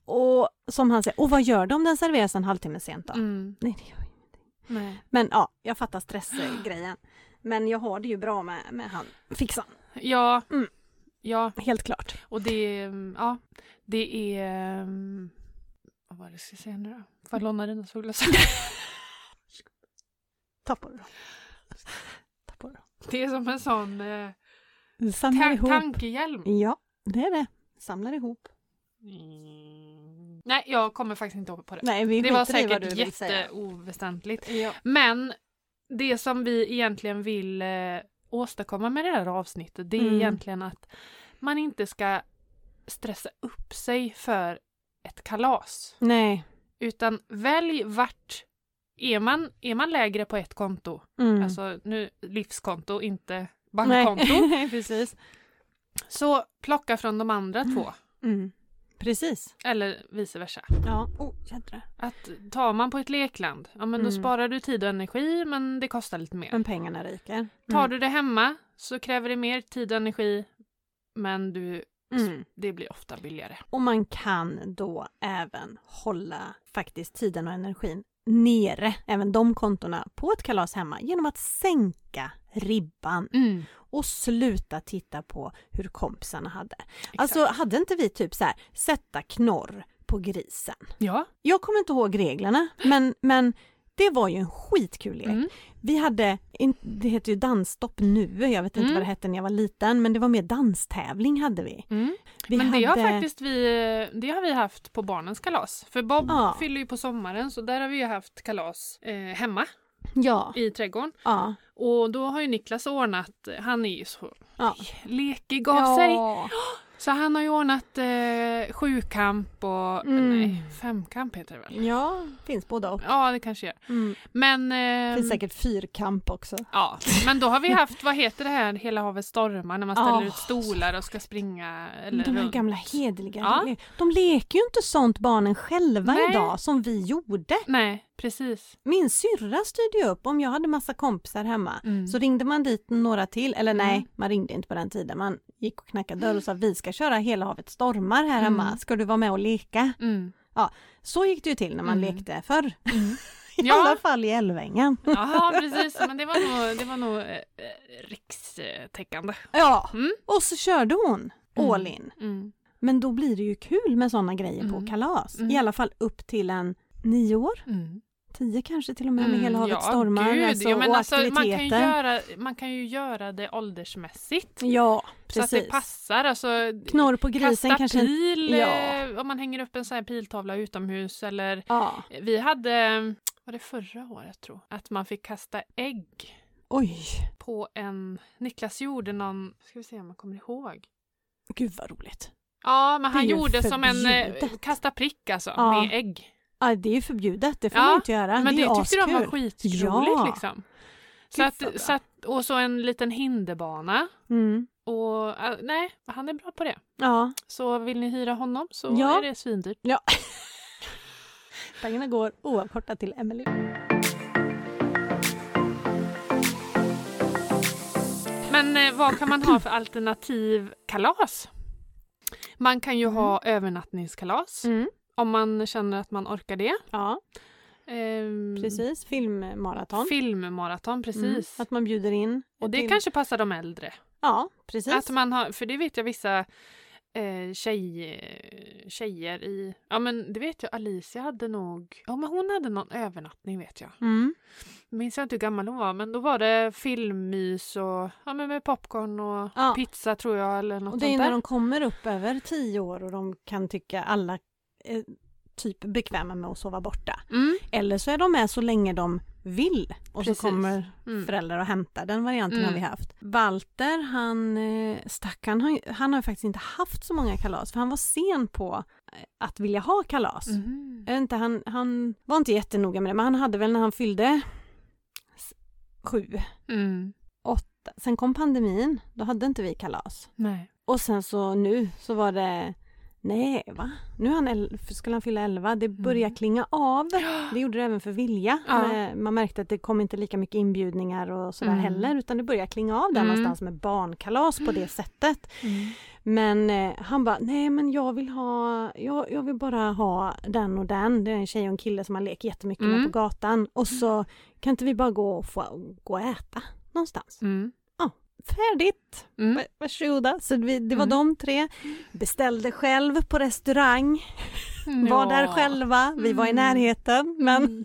[0.06, 0.18] Mm.
[0.20, 3.12] Och som han säger, och vad gör de om den serveras en halvtimme sent då?
[3.14, 3.56] Mm.
[3.60, 4.40] Nej, det gör ingenting.
[4.66, 5.02] Nej.
[5.10, 6.96] Men ja, jag fattar stressgrejen.
[7.42, 9.64] Men jag har det ju bra med, med han fixan.
[9.94, 10.66] Ja, Mm.
[11.20, 12.14] ja, Helt klart.
[12.28, 13.38] och det, är, ja,
[13.84, 15.30] det är, um,
[16.08, 17.02] vad var det jag skulle säga nu då?
[17.28, 18.34] Får jag låna dina solglasögon?
[20.64, 21.04] Ta på det då.
[22.46, 22.70] Ta på
[23.10, 24.30] det är som en sån eh,
[25.20, 25.68] ta- ihop.
[25.70, 26.42] tankehjälm.
[26.46, 27.46] Ja, det är det.
[27.78, 28.48] Samlar ihop.
[29.04, 30.42] Mm.
[30.44, 31.80] Nej, jag kommer faktiskt inte ihåg på det.
[31.84, 34.50] Nej, vi det var säkert jätteoväsentligt.
[34.50, 34.72] Ja.
[34.82, 35.32] Men
[35.88, 37.68] det som vi egentligen vill eh,
[38.30, 40.14] åstadkomma med det här avsnittet det är Mm.
[40.14, 40.86] egentligen att
[41.38, 42.20] man inte ska
[42.86, 44.58] stressa upp sig för
[45.08, 45.96] ett kalas.
[45.98, 46.44] Nej.
[46.78, 48.44] Utan välj vart
[48.96, 51.42] är man, är man lägre på ett konto, Mm.
[51.42, 55.16] alltså nu livskonto, inte bankkonto, Nej, precis.
[56.08, 57.92] så plocka från de andra två.
[58.22, 58.52] Mm.
[59.04, 59.54] Precis.
[59.64, 60.60] Eller vice versa.
[60.86, 61.08] Ja.
[61.18, 61.34] Oh.
[61.96, 64.22] Att tar man på ett lekland, ja men då Mm.
[64.22, 66.48] sparar du tid och energi men det kostar lite mer.
[66.52, 67.48] Men pengarna ryker.
[67.70, 70.44] Tar du det hemma så kräver det mer tid och energi
[71.14, 72.44] men du, Mm.
[72.54, 73.56] det blir ofta billigare.
[73.70, 80.32] Och man kan då även hålla faktiskt tiden och energin nere, även de kontona, på
[80.32, 83.28] ett kalas hemma genom att sänka ribban
[83.90, 86.76] och sluta titta på hur kompisarna hade.
[87.16, 90.74] Alltså hade inte vi typ så här, sätta knorr på grisen?
[90.98, 91.24] ja.
[91.42, 93.52] Jag kommer inte ihåg reglerna, men, men
[93.94, 95.26] det var ju en skitkul lek.
[95.26, 95.48] Mm.
[95.80, 96.38] Vi hade,
[96.80, 98.92] det heter ju dansstopp nu, jag vet inte Mm.
[98.94, 101.84] vad det hette när jag var liten, men det var mer danstävling hade vi.
[101.90, 102.16] Mm.
[102.48, 103.62] vi Men det har hade- faktiskt vi,
[104.12, 105.86] det har vi haft på barnens kalas.
[105.90, 106.56] För Bob Ja.
[106.60, 109.66] fyller ju på sommaren så där har vi ju haft kalas eh, hemma
[110.14, 111.12] Ja, i trädgården.
[111.24, 111.54] ja.
[111.76, 114.76] Och då har ju Niklas ordnat, han är ju så Ja.
[115.04, 116.16] lekig av sig.
[117.04, 120.38] Så han har ju ordnat eh, sjukamp och Mm.
[120.40, 121.86] nej, femkamp heter det väl?
[121.86, 123.00] ja, finns båda och.
[123.08, 123.74] Ja, det kanske gör.
[123.88, 124.14] Mm.
[124.32, 126.56] Men, ehm, finns säkert fyrkamp också.
[126.72, 126.98] ja.
[127.26, 130.10] men då har vi haft, vad heter det här, Hela havet stormar, när man ställer
[130.10, 132.52] Ja, ut stolar och ska springa eller de här runt.
[132.54, 133.74] gamla hederliga, Ja.
[133.98, 136.30] de leker ju inte sånt barnen själva Nej.
[136.30, 137.54] idag som vi gjorde.
[137.66, 138.76] Nej, precis.
[138.84, 141.72] Min syrra styrde ju upp om jag hade massa kompisar hemma.
[141.84, 142.06] Mm.
[142.06, 144.08] Så ringde man dit några till, eller nej, Mm.
[144.16, 145.18] man ringde inte på den tiden.
[145.18, 148.44] Man gick och knackade dörr och sa vi ska köra Hela havet stormar här Mm.
[148.44, 149.92] hemma, ska du vara med och leka?
[150.00, 150.32] Mm.
[151.02, 152.14] Så gick det ju till när man Mm.
[152.14, 152.72] lekte förr.
[152.92, 153.10] Mm.
[153.56, 153.86] I Ja.
[153.88, 154.96] alla fall i Älvängen.
[155.04, 155.98] Jaha, precis.
[156.08, 156.34] Men det var
[156.68, 159.32] nog, det var nog eh, eh, rikstäckande.
[159.52, 160.12] Ja, Mm.
[160.26, 161.30] och så körde hon
[161.72, 162.10] all in.
[162.20, 162.52] Mm.
[162.80, 164.86] Men då blir det ju kul med sådana grejer på Mm.
[164.86, 165.38] kalas.
[165.38, 165.50] Mm.
[165.50, 166.74] I alla fall upp till en
[167.04, 168.00] nio år, Mm.
[168.34, 170.44] Tio kanske till och med med Hela havet ja, stormar gud.
[170.44, 171.80] alltså, ja, och alltså, man, kan aktiviteter.
[171.80, 174.62] göra, man kan ju göra det åldersmässigt.
[174.62, 175.64] Ja, Så att precis.
[175.64, 176.24] det passar.
[176.24, 176.48] Alltså,
[176.90, 178.00] Knorr på grisen kasta kanske.
[178.00, 178.66] pil, Ja.
[178.66, 183.00] eh, om man hänger upp en sån här piltavla utomhus eller Ja, vi hade,
[183.44, 186.36] var det förra året tror jag, att man fick kasta ägg
[186.68, 186.98] oj,
[187.38, 190.84] på en, Niklas gjorde någon, ska vi se om man kommer ihåg.
[191.54, 192.30] gud vad roligt.
[192.66, 195.80] Ja, men han gjorde som en eh, kasta prick alltså, Ja.
[195.82, 196.30] med ägg.
[196.68, 198.40] Ja, det är ju förbjudet, det får Ja, man inte göra.
[198.40, 200.24] Men det det, är tyckte de var skitroligt Ja.
[200.26, 200.62] liksom.
[201.28, 204.66] Så att, så att, och så en liten hinderbana Mm.
[204.86, 206.76] Och nej, han är bra på det.
[206.96, 209.18] Ja, Så vill ni hyra honom så Ja.
[209.18, 209.78] är det svindyrt.
[211.82, 213.44] pengarna går oavkortat till Emily.
[218.52, 221.48] Men eh, vad kan man ha för alternativ kalas?
[222.58, 224.88] Man kan ju ha övernattningskalas Mm.
[225.14, 226.74] Om man känner att man orkar det.
[226.90, 227.20] Ja,
[227.86, 229.04] Ehm, precis.
[229.04, 230.06] Filmmaraton.
[230.08, 231.24] Filmmaraton, precis.
[231.24, 231.42] Mm.
[231.58, 232.42] Att man bjuder in.
[232.60, 233.92] Och det till- kanske passar de äldre.
[234.20, 234.94] Ja, precis.
[234.94, 236.38] Att man har, för det vet jag vissa
[237.14, 239.74] eh, tjej, tjejer i...
[239.88, 242.02] Ja men det vet jag, Alicia hade nog...
[242.06, 243.90] Ja men hon hade någon övernattning vet jag.
[244.00, 244.34] Mm.
[244.90, 248.48] Minns jag inte hur gammal hon var men då var det filmmys och ja, men
[248.48, 249.72] med popcorn och Ja.
[249.76, 251.30] pizza tror jag eller något Och det är när där.
[251.32, 254.38] de kommer upp över tio år och de kan tycka alla
[254.84, 255.04] är
[255.56, 257.20] typ bekväma med att sova borta.
[257.30, 257.58] Mm.
[257.72, 260.38] Eller så är de med så länge de vill och Precis.
[260.38, 261.26] så kommer Mm.
[261.26, 262.06] föräldrar och hämtar.
[262.06, 262.74] Den varianten har Mm.
[262.74, 263.14] vi haft.
[263.20, 267.88] Walter, han eh, stackarn, han, han har faktiskt inte haft så många kalas för han
[267.90, 270.48] var sen på eh, att vilja ha kalas.
[271.06, 273.92] Vet inte, han, han var inte jättenoga med det men han hade väl när han
[273.92, 274.40] fyllde
[276.02, 277.12] sju, Mm.
[277.44, 280.28] åtta, sen kom pandemin, då hade inte vi kalas.
[280.34, 280.70] Nej.
[280.84, 282.74] Och sen så nu så var det
[283.26, 283.90] Nej va?
[284.18, 285.74] Nu han el- skulle han fylla 11.
[285.74, 286.34] Det börjar Mm.
[286.34, 287.08] klinga av.
[287.52, 288.58] Det gjorde det även för Vilja.
[288.68, 288.88] Ja.
[288.88, 291.84] Men Man märkte att det kom inte lika mycket inbjudningar och sådär Mm.
[291.84, 293.26] heller utan det börjar klinga av där Mm.
[293.36, 295.52] någonstans med barnkalas på det sättet.
[295.62, 295.86] Mm.
[296.22, 300.78] Men eh, han bara, nej men jag vill ha, jag, jag vill bara ha den
[300.78, 301.24] och den.
[301.24, 303.12] Det är en tjej och en kille som han leker jättemycket med Mm.
[303.12, 303.66] på gatan.
[303.72, 304.24] Och så
[304.60, 305.62] kan inte vi bara gå och, få,
[306.04, 306.62] gå och äta
[306.92, 307.42] någonstans?
[308.48, 308.56] Mm.
[308.56, 309.26] Färdigt!
[309.38, 309.54] Mm.
[309.56, 310.38] Va- Varsågoda.
[310.42, 311.18] Så vi, det var Mm.
[311.18, 311.68] de tre.
[312.12, 314.22] Beställde själv på restaurang.
[315.10, 316.14] Var där själva.
[316.18, 316.64] Vi var i Mm.
[316.64, 317.36] närheten.
[317.40, 317.84] Men, Mm.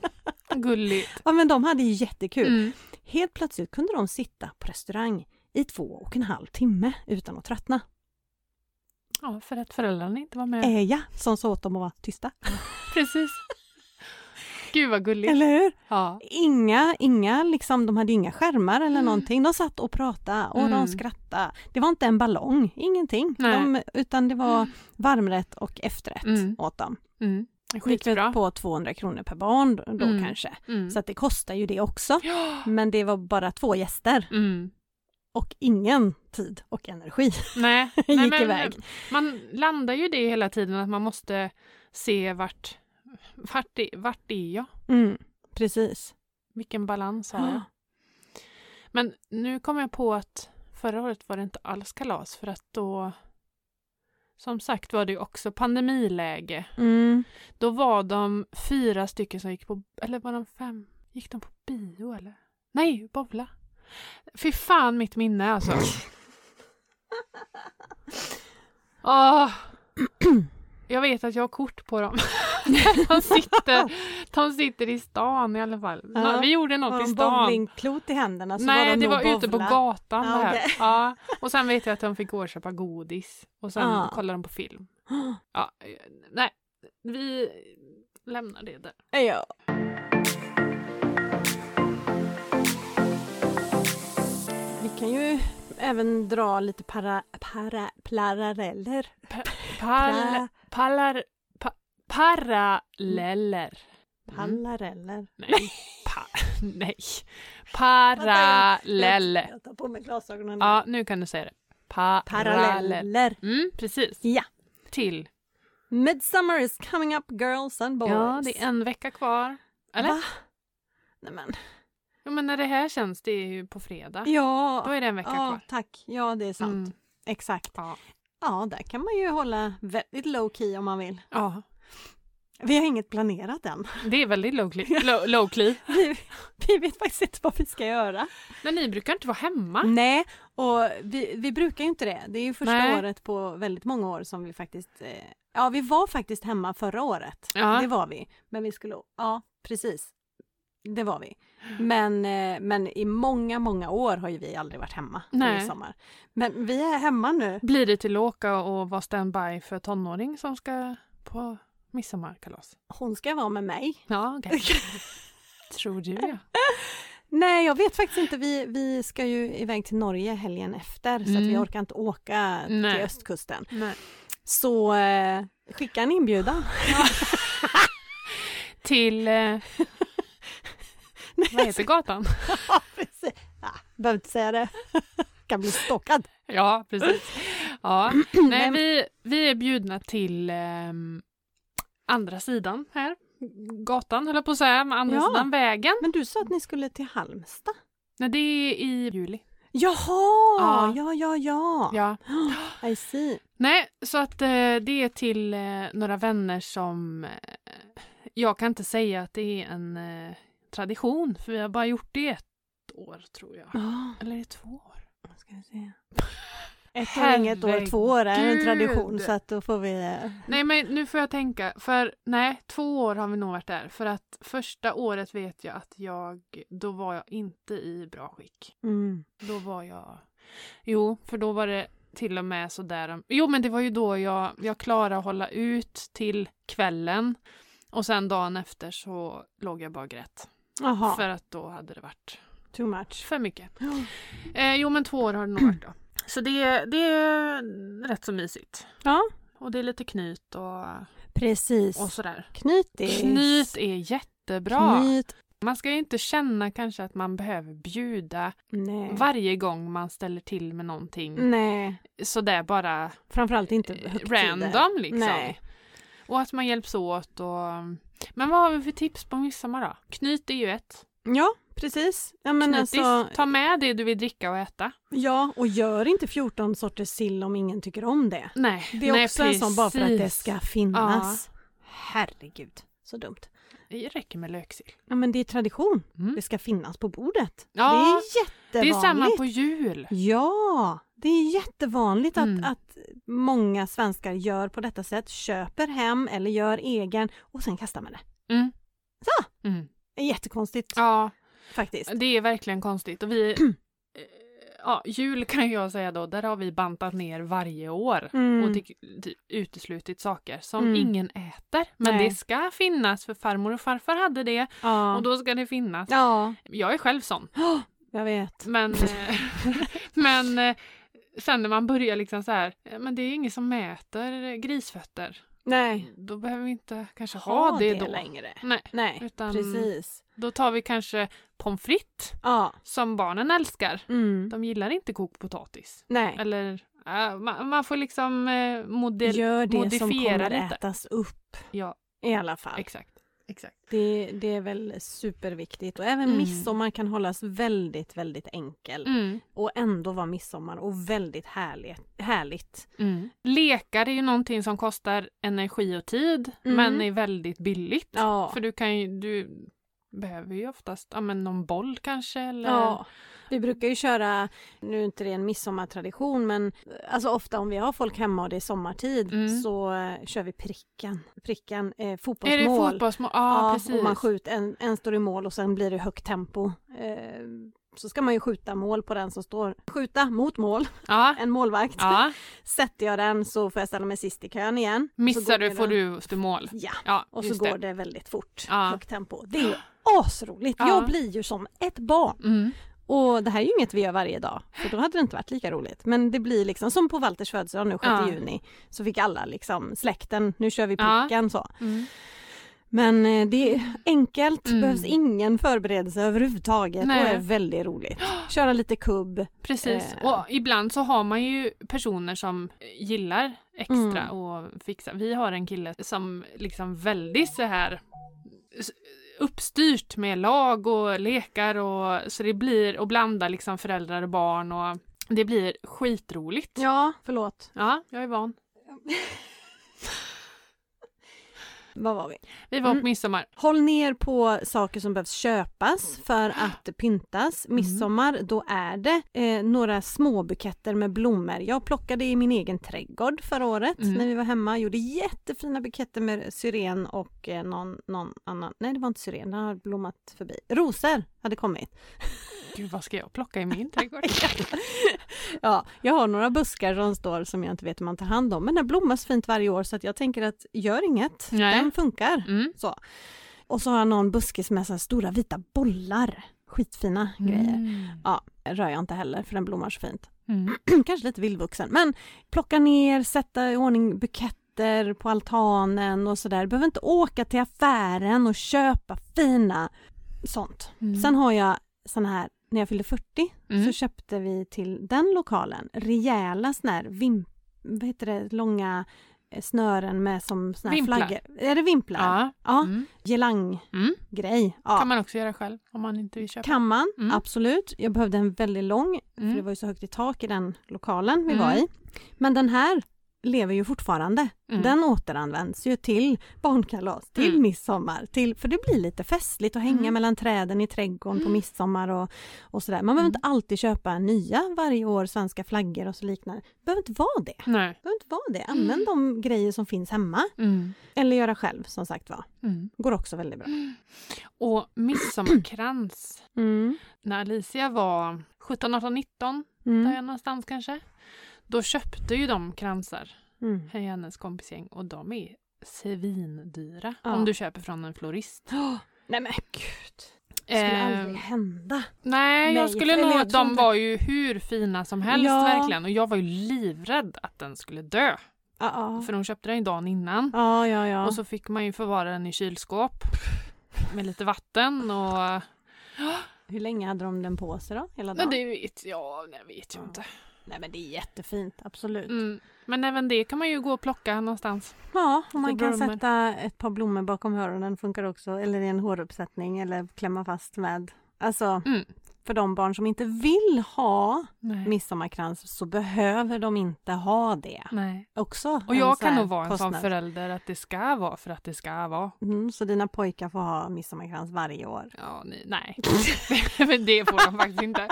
[0.56, 1.10] Gulligt.
[1.26, 2.48] ja, men de hade jättekul.
[2.48, 2.72] Mm.
[3.06, 7.46] Helt plötsligt kunde de sitta på restaurang i två och en halv timme utan att
[7.46, 7.80] tröttna.
[9.22, 10.66] Ja, för att föräldrarna inte var med.
[10.66, 12.32] Är jag som sa åt dem att vara tysta?
[12.94, 13.30] Precis.
[14.74, 15.32] Gud vad gulligt.
[15.32, 15.72] Eller hur?
[15.88, 16.20] Ja.
[16.24, 19.06] Inga, inga liksom, de hade inga skärmar eller Mm.
[19.06, 19.44] någonting.
[19.44, 20.72] De satt och pratade och Mm.
[20.72, 21.52] de skrattade.
[21.74, 23.36] Det var inte en ballong, ingenting.
[23.40, 26.56] De, utan det var varmrätt och efterrätt Mm.
[26.58, 26.96] åt dem.
[27.22, 27.48] Mm.
[27.82, 28.32] Skitbra.
[28.34, 30.26] på 200 kronor per barn då Mm.
[30.26, 30.58] kanske.
[30.68, 30.90] Mm.
[30.92, 32.20] Så att det kostar ju det också.
[32.24, 32.58] Ja.
[32.66, 34.72] Men det var bara två gäster Mm.
[35.34, 38.74] och ingen tid och energi Nej, gick nej men iväg.
[39.12, 41.50] man landar ju det hela tiden att man måste
[41.92, 42.78] se vart,
[43.36, 44.66] vart, är, vart är jag?
[44.88, 45.18] Mm,
[45.54, 46.16] precis.
[46.54, 47.62] Vilken balans har jag?
[48.88, 50.50] Men nu kom jag på att
[50.82, 53.12] förra året var det inte alls kalas för att då
[54.38, 56.66] som sagt var det ju också pandemiläge.
[56.78, 57.24] Mm.
[57.58, 60.88] Då var de fyra stycken som gick på, eller var de fem?
[61.12, 62.34] Gick de på bio eller?
[62.72, 63.48] Nej, bowla.
[64.34, 65.72] Fy fan mitt minne alltså.
[69.04, 69.52] Åh.
[70.92, 72.18] Jag vet att jag har kort på dem.
[73.10, 73.92] de, sitter,
[74.32, 76.02] de sitter i stan i alla fall.
[76.16, 76.40] Ja.
[76.42, 77.46] Vi gjorde Har något i de stan.
[77.46, 80.50] bowlingklot i händerna så Nej, var de det var ute på gatan Ja, det här.
[80.56, 80.76] okej.
[80.80, 81.16] Ja.
[81.40, 83.46] Och sen vet jag att de fick gå och köpa godis.
[83.62, 84.10] Och sen Ja.
[84.14, 84.88] kollade de på film.
[85.54, 85.72] Ja,
[86.32, 86.50] nej,
[87.04, 87.50] vi
[88.26, 88.94] lämnar det där.
[89.20, 89.46] Ja.
[94.84, 95.40] Vi kan ju
[95.78, 99.08] även dra lite para, para, paralleller.
[99.80, 101.24] Pal, pallar,
[101.60, 101.72] pa,
[102.08, 103.80] paralleller.
[104.28, 104.64] Mm.
[104.64, 105.28] Paralleller.
[105.36, 105.72] Nej,
[106.06, 106.26] pa,
[106.76, 106.96] nej.
[107.74, 109.48] Paralleller.
[109.52, 110.60] Jag tar på mig glasögonen.
[110.60, 111.52] Ja, nu kan du säga det.
[111.88, 112.24] Paralleller.
[112.26, 113.36] Paralleller.
[113.42, 114.20] Mm, precis.
[114.22, 114.44] Ja.
[114.90, 115.30] Till.
[115.90, 118.12] Midsummer is coming up girls and boys.
[118.12, 119.58] Ja, det är en vecka kvar.
[119.94, 120.10] Eller?
[120.10, 120.22] Va?
[121.20, 121.52] Nej men.
[122.24, 124.24] Ja, men när det här känns, det är ju på fredag.
[124.28, 124.84] Ja.
[124.86, 125.60] Då är det en vecka ja, kvar.
[125.68, 126.04] tack.
[126.06, 126.74] Ja, det är sant.
[126.74, 126.92] Mm.
[127.26, 127.72] Exakt.
[127.76, 127.98] Ja.
[128.42, 131.22] Ja, där kan man ju hålla väldigt low key om man vill.
[131.30, 131.62] ja,
[132.64, 133.88] Vi har inget planerat än.
[134.06, 135.00] det är väldigt low key.
[135.04, 135.76] Low, low key.
[135.88, 136.16] Vi,
[136.68, 138.28] vi vet faktiskt inte vad vi ska göra.
[138.64, 139.84] Men ni brukar inte vara hemma.
[139.84, 140.26] Nej,
[140.56, 142.22] och vi, vi brukar ju inte det.
[142.28, 143.00] Det är ju första Nej.
[143.00, 145.02] året på väldigt många år som vi faktiskt...
[145.02, 145.24] Eh,
[145.54, 147.52] ja, vi var faktiskt hemma förra året.
[147.54, 147.82] Ja.
[147.82, 148.28] Det var vi.
[148.50, 148.96] Men vi skulle...
[149.18, 150.10] Ja, precis.
[150.96, 151.34] Det var vi.
[151.80, 155.60] Men, eh, men i många, många år har ju vi aldrig varit hemma på Nej.
[155.60, 155.94] midsommar.
[156.34, 157.60] Men vi är hemma nu.
[157.62, 161.58] Blir det till att åka och vara standby för tonåring som ska på
[161.92, 162.74] midsommarkalas?
[162.88, 163.94] Hon ska vara med mig.
[164.08, 164.62] Ja, okej.
[165.78, 166.38] Tror du ja.
[167.32, 168.38] Nej, jag vet faktiskt inte.
[168.38, 171.62] Vi, vi ska ju iväg till Norge helgen efter så att vi Mm.
[171.62, 172.94] orkar inte åka Nej.
[172.96, 173.66] till östkusten.
[173.70, 173.94] Nej.
[174.44, 176.64] Så eh, skicka en inbjudan.
[178.84, 179.28] Till...
[179.28, 179.58] Eh,
[181.54, 182.26] vad heter gatan?
[182.68, 183.34] Ja, precis.
[183.62, 184.68] Ah, behöver inte säga det.
[185.48, 186.28] kan bli stockad.
[186.46, 187.22] Ja, precis.
[187.82, 188.12] Ja.
[188.50, 191.22] Nej, vi, vi är bjudna till ehm,
[192.08, 193.16] andra sidan här.
[193.86, 195.28] Gatan höll jag på att säga, men andra Ja.
[195.28, 195.94] sidan vägen.
[196.02, 197.74] Men du sa att ni skulle till Halmstad?
[198.20, 199.40] Nej, det är i juli.
[199.72, 199.96] Jaha,
[200.60, 200.94] Ja.
[200.96, 201.92] ja, ja, ja.
[201.94, 202.18] Ja.
[202.90, 203.40] I see.
[203.58, 204.48] Nej, så att eh,
[204.82, 205.60] det är till eh,
[205.94, 207.24] några vänner som...
[207.24, 207.30] Eh,
[208.34, 210.36] jag kan inte säga att det är en eh,
[210.72, 212.46] tradition, för vi har bara gjort det ett
[212.94, 213.70] år, tror jag.
[213.74, 214.96] Ja, Eller är det två år?
[215.38, 215.92] ska vi se.
[216.94, 219.92] Ett år inget år, två år är en tradition så att då får vi...
[220.24, 223.68] eh, Nej, men nu får jag tänka, för nej, två år har vi nog varit
[223.68, 223.88] där.
[223.88, 228.76] För att första året vet jag att jag, då var jag inte i bra skick.
[228.84, 229.24] Mm.
[229.40, 230.18] Då var jag,
[230.84, 234.18] jo, för då var det till och med sådär, jo men det var ju då
[234.18, 237.36] jag, jag klarade att hålla ut till kvällen.
[237.90, 240.50] Och sen dagen efter så låg jag bara och grät.
[240.80, 242.40] Jaha, För att då hade det varit
[242.72, 243.26] too much.
[243.26, 243.70] för mycket.
[244.54, 245.94] Eh, jo men två år har det nog varit då.
[246.26, 247.62] Så det, det är
[248.08, 248.88] rätt så mysigt.
[249.04, 249.22] Ja,
[249.58, 250.86] Och det är lite knyt och,
[251.34, 252.00] precis.
[252.02, 252.48] och sådär.
[252.54, 253.20] Knytis.
[253.22, 254.98] Knyt är jättebra.
[255.02, 255.36] Knyt.
[255.62, 259.10] Man ska ju inte känna kanske att man behöver bjuda Nej.
[259.14, 261.50] varje gång man ställer till med någonting.
[261.50, 264.36] Nej, Sådär bara framförallt inte eh, högtider.
[264.50, 265.20] random liksom.
[265.20, 265.60] Nej.
[266.28, 267.60] Och att man hjälps åt och...
[268.34, 269.98] Men vad har vi för tips på midsommar då?
[270.10, 271.06] Knyt är ju ett.
[271.24, 272.34] Ja, precis.
[272.44, 273.00] Ja, men Knytis.
[273.00, 274.92] alltså, Ta med det du vill dricka och äta.
[275.10, 278.50] ja, och gör inte 14 sorters sill om ingen tycker om det.
[278.56, 280.40] Nej, Det är nej, också en sån bara för att det precis.
[280.40, 281.50] ska finnas.
[281.84, 282.72] Herregud,
[283.04, 283.36] så dumt.
[283.90, 284.92] Det räcker med löksill.
[285.06, 286.04] Ja, men det är tradition.
[286.20, 286.36] Mm.
[286.36, 287.68] Det ska finnas på bordet.
[287.72, 289.02] Ja, det är Det är jättevanligt.
[289.02, 290.08] samma på jul.
[290.12, 292.64] Ja, det är jättevanligt att, Mm.
[292.64, 292.98] att
[293.28, 295.30] många svenskar gör på detta sätt.
[295.30, 298.54] Köper hem eller gör egen och sen kastar man det.
[298.54, 298.72] Mm.
[299.26, 299.68] Så!
[299.68, 299.88] Mm.
[300.16, 301.30] Det är jättekonstigt Ja,
[301.74, 302.12] faktiskt.
[302.16, 303.24] det är verkligen konstigt.
[303.24, 303.52] Och vi...
[303.54, 303.66] eh,
[304.84, 308.30] Ja, jul kan jag säga då, där har vi bantat ner varje år.
[308.34, 308.64] Mm.
[308.64, 308.94] och ty-
[309.24, 310.96] ty- uteslutit saker som Mm.
[310.96, 311.86] ingen äter.
[311.98, 312.30] Men Nej.
[312.30, 315.16] det ska finnas för farmor och farfar hade det Ja.
[315.16, 316.08] och då ska det finnas.
[316.12, 317.48] ja, Jag är själv sån.
[318.12, 318.66] jag vet.
[318.66, 319.36] Men, eh,
[320.14, 320.76] men eh,
[321.38, 325.38] sen när man börjar liksom så här, eh, men det är ingen som mäter grisfötter.
[325.64, 328.08] Nej, Då behöver vi inte kanske ha, det, då.
[328.08, 328.54] längre.
[328.64, 330.24] Nej, Nej, Utan- precis.
[330.36, 331.28] då tar vi kanske
[331.58, 332.74] pommes frites Ja.
[332.84, 334.02] som barnen älskar.
[334.10, 334.50] Mm.
[334.50, 336.06] De gillar inte kokt potatis.
[336.08, 339.36] Nej, Eller äh, man, man får liksom eh, modell...
[339.38, 340.76] gör det som modifiera kommer lite.
[340.76, 342.80] ätas upp Ja, i alla fall.
[342.80, 343.19] exakt.
[343.50, 343.76] Exakt.
[343.90, 346.38] Det, det är väl superviktigt och även Mm.
[346.38, 349.40] midsommar kan hållas väldigt, väldigt enkel Mm.
[349.54, 352.02] och ändå vara midsommar och väldigt härligt.
[352.18, 352.88] härligt.
[353.00, 353.30] Mm.
[353.44, 356.76] Lekar är ju någonting som kostar energi och tid Mm.
[356.78, 358.10] men är väldigt billigt.
[358.12, 358.52] Ja.
[358.54, 359.50] För du kan ju, du
[360.12, 363.06] behöver ju oftast ja, men någon boll kanske eller Ja.
[363.50, 366.72] Vi brukar ju köra, nu är inte det en midsommartradition men
[367.12, 369.62] alltså ofta om vi har folk hemma och det är sommartid Mm.
[369.62, 371.20] så eh, kör vi pricken.
[371.44, 372.92] Pricken, eh, Är det fotbollsmål.
[372.92, 373.30] fotbollsmål?
[373.34, 373.96] Ja, precis.
[373.98, 376.72] och man skjuter, en, en står i mål och sen blir det högt tempo.
[377.00, 377.44] Eh,
[377.96, 381.36] så ska man ju skjuta mål på den som står, skjuta mot mål, ja.
[381.40, 381.96] en målvakt.
[382.00, 382.32] ja.
[382.64, 385.10] Sätter jag den så får jag ställa mig sist i kön igen.
[385.16, 386.70] Missar du får den- du stå mål.
[386.72, 387.94] Ja, Ja, och så går det.
[387.94, 388.76] väldigt fort, Ja.
[388.90, 389.44] högt tempo.
[389.48, 389.74] Det är ju
[390.20, 390.76] asroligt.
[390.80, 390.88] Ja.
[390.88, 392.38] Jag blir ju som ett barn.
[392.44, 392.72] Mm.
[393.10, 395.36] Och det här är ju inget vi gör varje dag, för då hade det inte
[395.36, 396.06] varit lika roligt.
[396.06, 398.30] Men det blir liksom som på Walters födelsedag nu 6 Ja.
[398.32, 401.22] juni, så fick alla liksom släkten, nu kör vi Ja.
[401.30, 401.68] pricken så.
[401.82, 402.06] Mm.
[402.90, 404.82] Men eh, det är enkelt, Mm.
[404.82, 407.24] behövs ingen förberedelse överhuvudtaget Nej.
[407.24, 408.20] och är väldigt roligt.
[408.50, 409.46] Köra lite kubb.
[409.62, 410.14] Precis.
[410.22, 410.28] Eh.
[410.34, 414.30] Och ibland så har man ju personer som gillar extra Mm.
[414.32, 415.14] och fixa.
[415.14, 418.02] Vi har en kille som liksom väldigt så här
[419.40, 424.72] uppstyrt med lag och lekar och så det blir och blanda liksom föräldrar och barn
[424.72, 426.78] och det blir skitroligt.
[426.78, 427.72] Ja, förlåt.
[427.74, 428.54] Ja, jag är van.
[432.02, 432.36] Vad var vi?
[432.70, 433.02] Vi var Mm.
[433.02, 433.46] på midsommar.
[433.56, 437.66] Håll ner på saker som behövs köpas för att pyntas.
[437.66, 437.76] Mm.
[437.76, 441.60] Midsommar, då är det eh, några små buketter med blommor.
[441.60, 444.14] Jag plockade i min egen trädgård förra året Mm.
[444.14, 444.78] när vi var hemma.
[444.78, 448.74] Gjorde jättefina buketter med syren och eh, någon, någon annan.
[448.80, 450.56] Nej, det var inte syren, den har blommat förbi.
[450.70, 451.96] Rosor hade kommit.
[452.76, 454.24] Gud, vad ska jag plocka i min trädgård?
[455.62, 458.54] Ja, jag har några buskar som står som jag inte vet hur man tar hand
[458.54, 461.50] om, men den blommar så fint varje år så att jag tänker att gör inget,
[461.52, 461.76] Nej.
[461.76, 462.44] den funkar.
[462.48, 462.74] Mm.
[462.76, 462.96] Så.
[463.68, 466.44] Och så har jag någon buske med så stora vita bollar.
[466.68, 467.74] Skitfina grejer.
[467.76, 468.08] Mm.
[468.24, 470.30] Ja, rör jag inte heller för den blommar så fint.
[470.48, 470.76] Mm.
[471.06, 471.90] Kanske lite vildvuxen.
[471.92, 472.14] Men
[472.52, 476.66] plocka ner, sätta i ordning buketter på altanen och sådär.
[476.66, 479.90] Behöver inte åka till affären och köpa fina
[480.44, 480.92] sånt.
[481.00, 481.16] Mm.
[481.22, 483.86] Sen har jag såna här när jag fyllde 40 Mm.
[483.86, 487.46] så köpte vi till den lokalen rejäla såna här vim,
[487.82, 489.06] vad heter det, långa
[489.62, 491.18] snören med som såna här Vimplar.
[491.18, 491.40] flaggor.
[491.60, 492.20] Är det vimplar?
[492.20, 492.52] Ja.
[492.64, 493.06] Ja, Mm.
[493.24, 494.60] gelanggrej.
[494.60, 494.72] Mm.
[494.84, 494.98] Ja.
[494.98, 496.64] Kan man också göra själv om man inte vill köpa.
[496.64, 497.32] Kan man, Mm.
[497.32, 497.94] absolut.
[497.98, 499.56] Jag behövde en väldigt lång, för Mm.
[499.56, 501.66] det var ju så högt i tak i den lokalen vi Mm.
[501.68, 501.88] var i.
[502.38, 503.02] Men den här
[503.44, 504.50] lever ju fortfarande.
[504.72, 504.82] Mm.
[504.82, 507.62] Den återanvänds ju till barnkalas, till Mm.
[507.62, 510.14] midsommar, till, för det blir lite festligt att hänga Mm.
[510.14, 511.54] mellan träden i trädgården på Mm.
[511.54, 512.32] midsommar och,
[512.62, 512.98] och sådär.
[513.02, 513.36] Man behöver Mm.
[513.36, 516.62] inte alltid köpa nya varje år, svenska flaggor och så liknande.
[516.62, 517.54] Det behöver inte vara det.
[517.66, 518.00] Nej.
[518.04, 518.64] Behöver inte vara det.
[518.64, 520.42] Använd de grejer som finns hemma.
[520.58, 520.94] Mm.
[521.16, 522.44] Eller göra själv som sagt var.
[522.64, 522.90] Mm.
[522.98, 523.68] Går också väldigt bra.
[524.58, 526.44] Och midsommarkrans.
[526.58, 526.98] Mm.
[527.22, 530.08] När Alicia var 17, 18, 19, där Mm.
[530.08, 531.00] är någonstans kanske.
[531.72, 533.90] Då köpte ju de kransar Mm.
[533.94, 535.56] i hennes kompisgäng och de är
[535.86, 537.34] svindyra Ja.
[537.36, 538.70] om du köper från en florist.
[538.72, 538.96] Åh,
[539.28, 540.14] nej men gud.
[540.66, 542.04] Det skulle Eh, aldrig hända.
[542.22, 545.64] nej, jag Nej, skulle nog, jag de var ju hur fina som helst Ja.
[545.64, 548.36] verkligen och jag var ju livrädd att den skulle dö.
[548.80, 549.22] Ja, ja.
[549.22, 550.52] För de köpte den ju dagen innan.
[550.54, 551.26] Ja, ja, ja.
[551.28, 553.14] Och så fick man ju förvara den i kylskåp
[554.16, 555.62] med lite vatten och
[556.68, 558.08] Hur länge hade de den på sig då?
[558.16, 558.50] Hela dagen?
[558.50, 560.04] Men det vet jag, jag vet ju Ja.
[560.06, 560.26] inte.
[560.70, 562.30] Nej men det är jättefint, absolut.
[562.30, 562.60] Mm.
[562.86, 564.96] Men även det kan man ju gå och plocka någonstans.
[565.14, 566.14] Ja, och man kan blommor.
[566.14, 570.78] sätta ett par blommor bakom öronen funkar också, eller i en håruppsättning eller klämma fast
[570.78, 571.12] med.
[571.38, 572.06] Alltså, Mm.
[572.46, 574.88] För de barn som inte vill ha Nej.
[574.88, 577.84] midsommarkrans så behöver de inte ha det.
[577.92, 578.30] Nej.
[578.36, 579.94] Också Och jag kan nog vara en kostnad.
[579.94, 582.32] sån förälder att det ska vara för att det ska vara.
[582.42, 585.06] Mm, så dina pojkar får ha midsommarkrans varje år?
[585.18, 585.64] Ja, nej.
[585.68, 585.96] nej.
[586.88, 588.08] Men det får de faktiskt inte.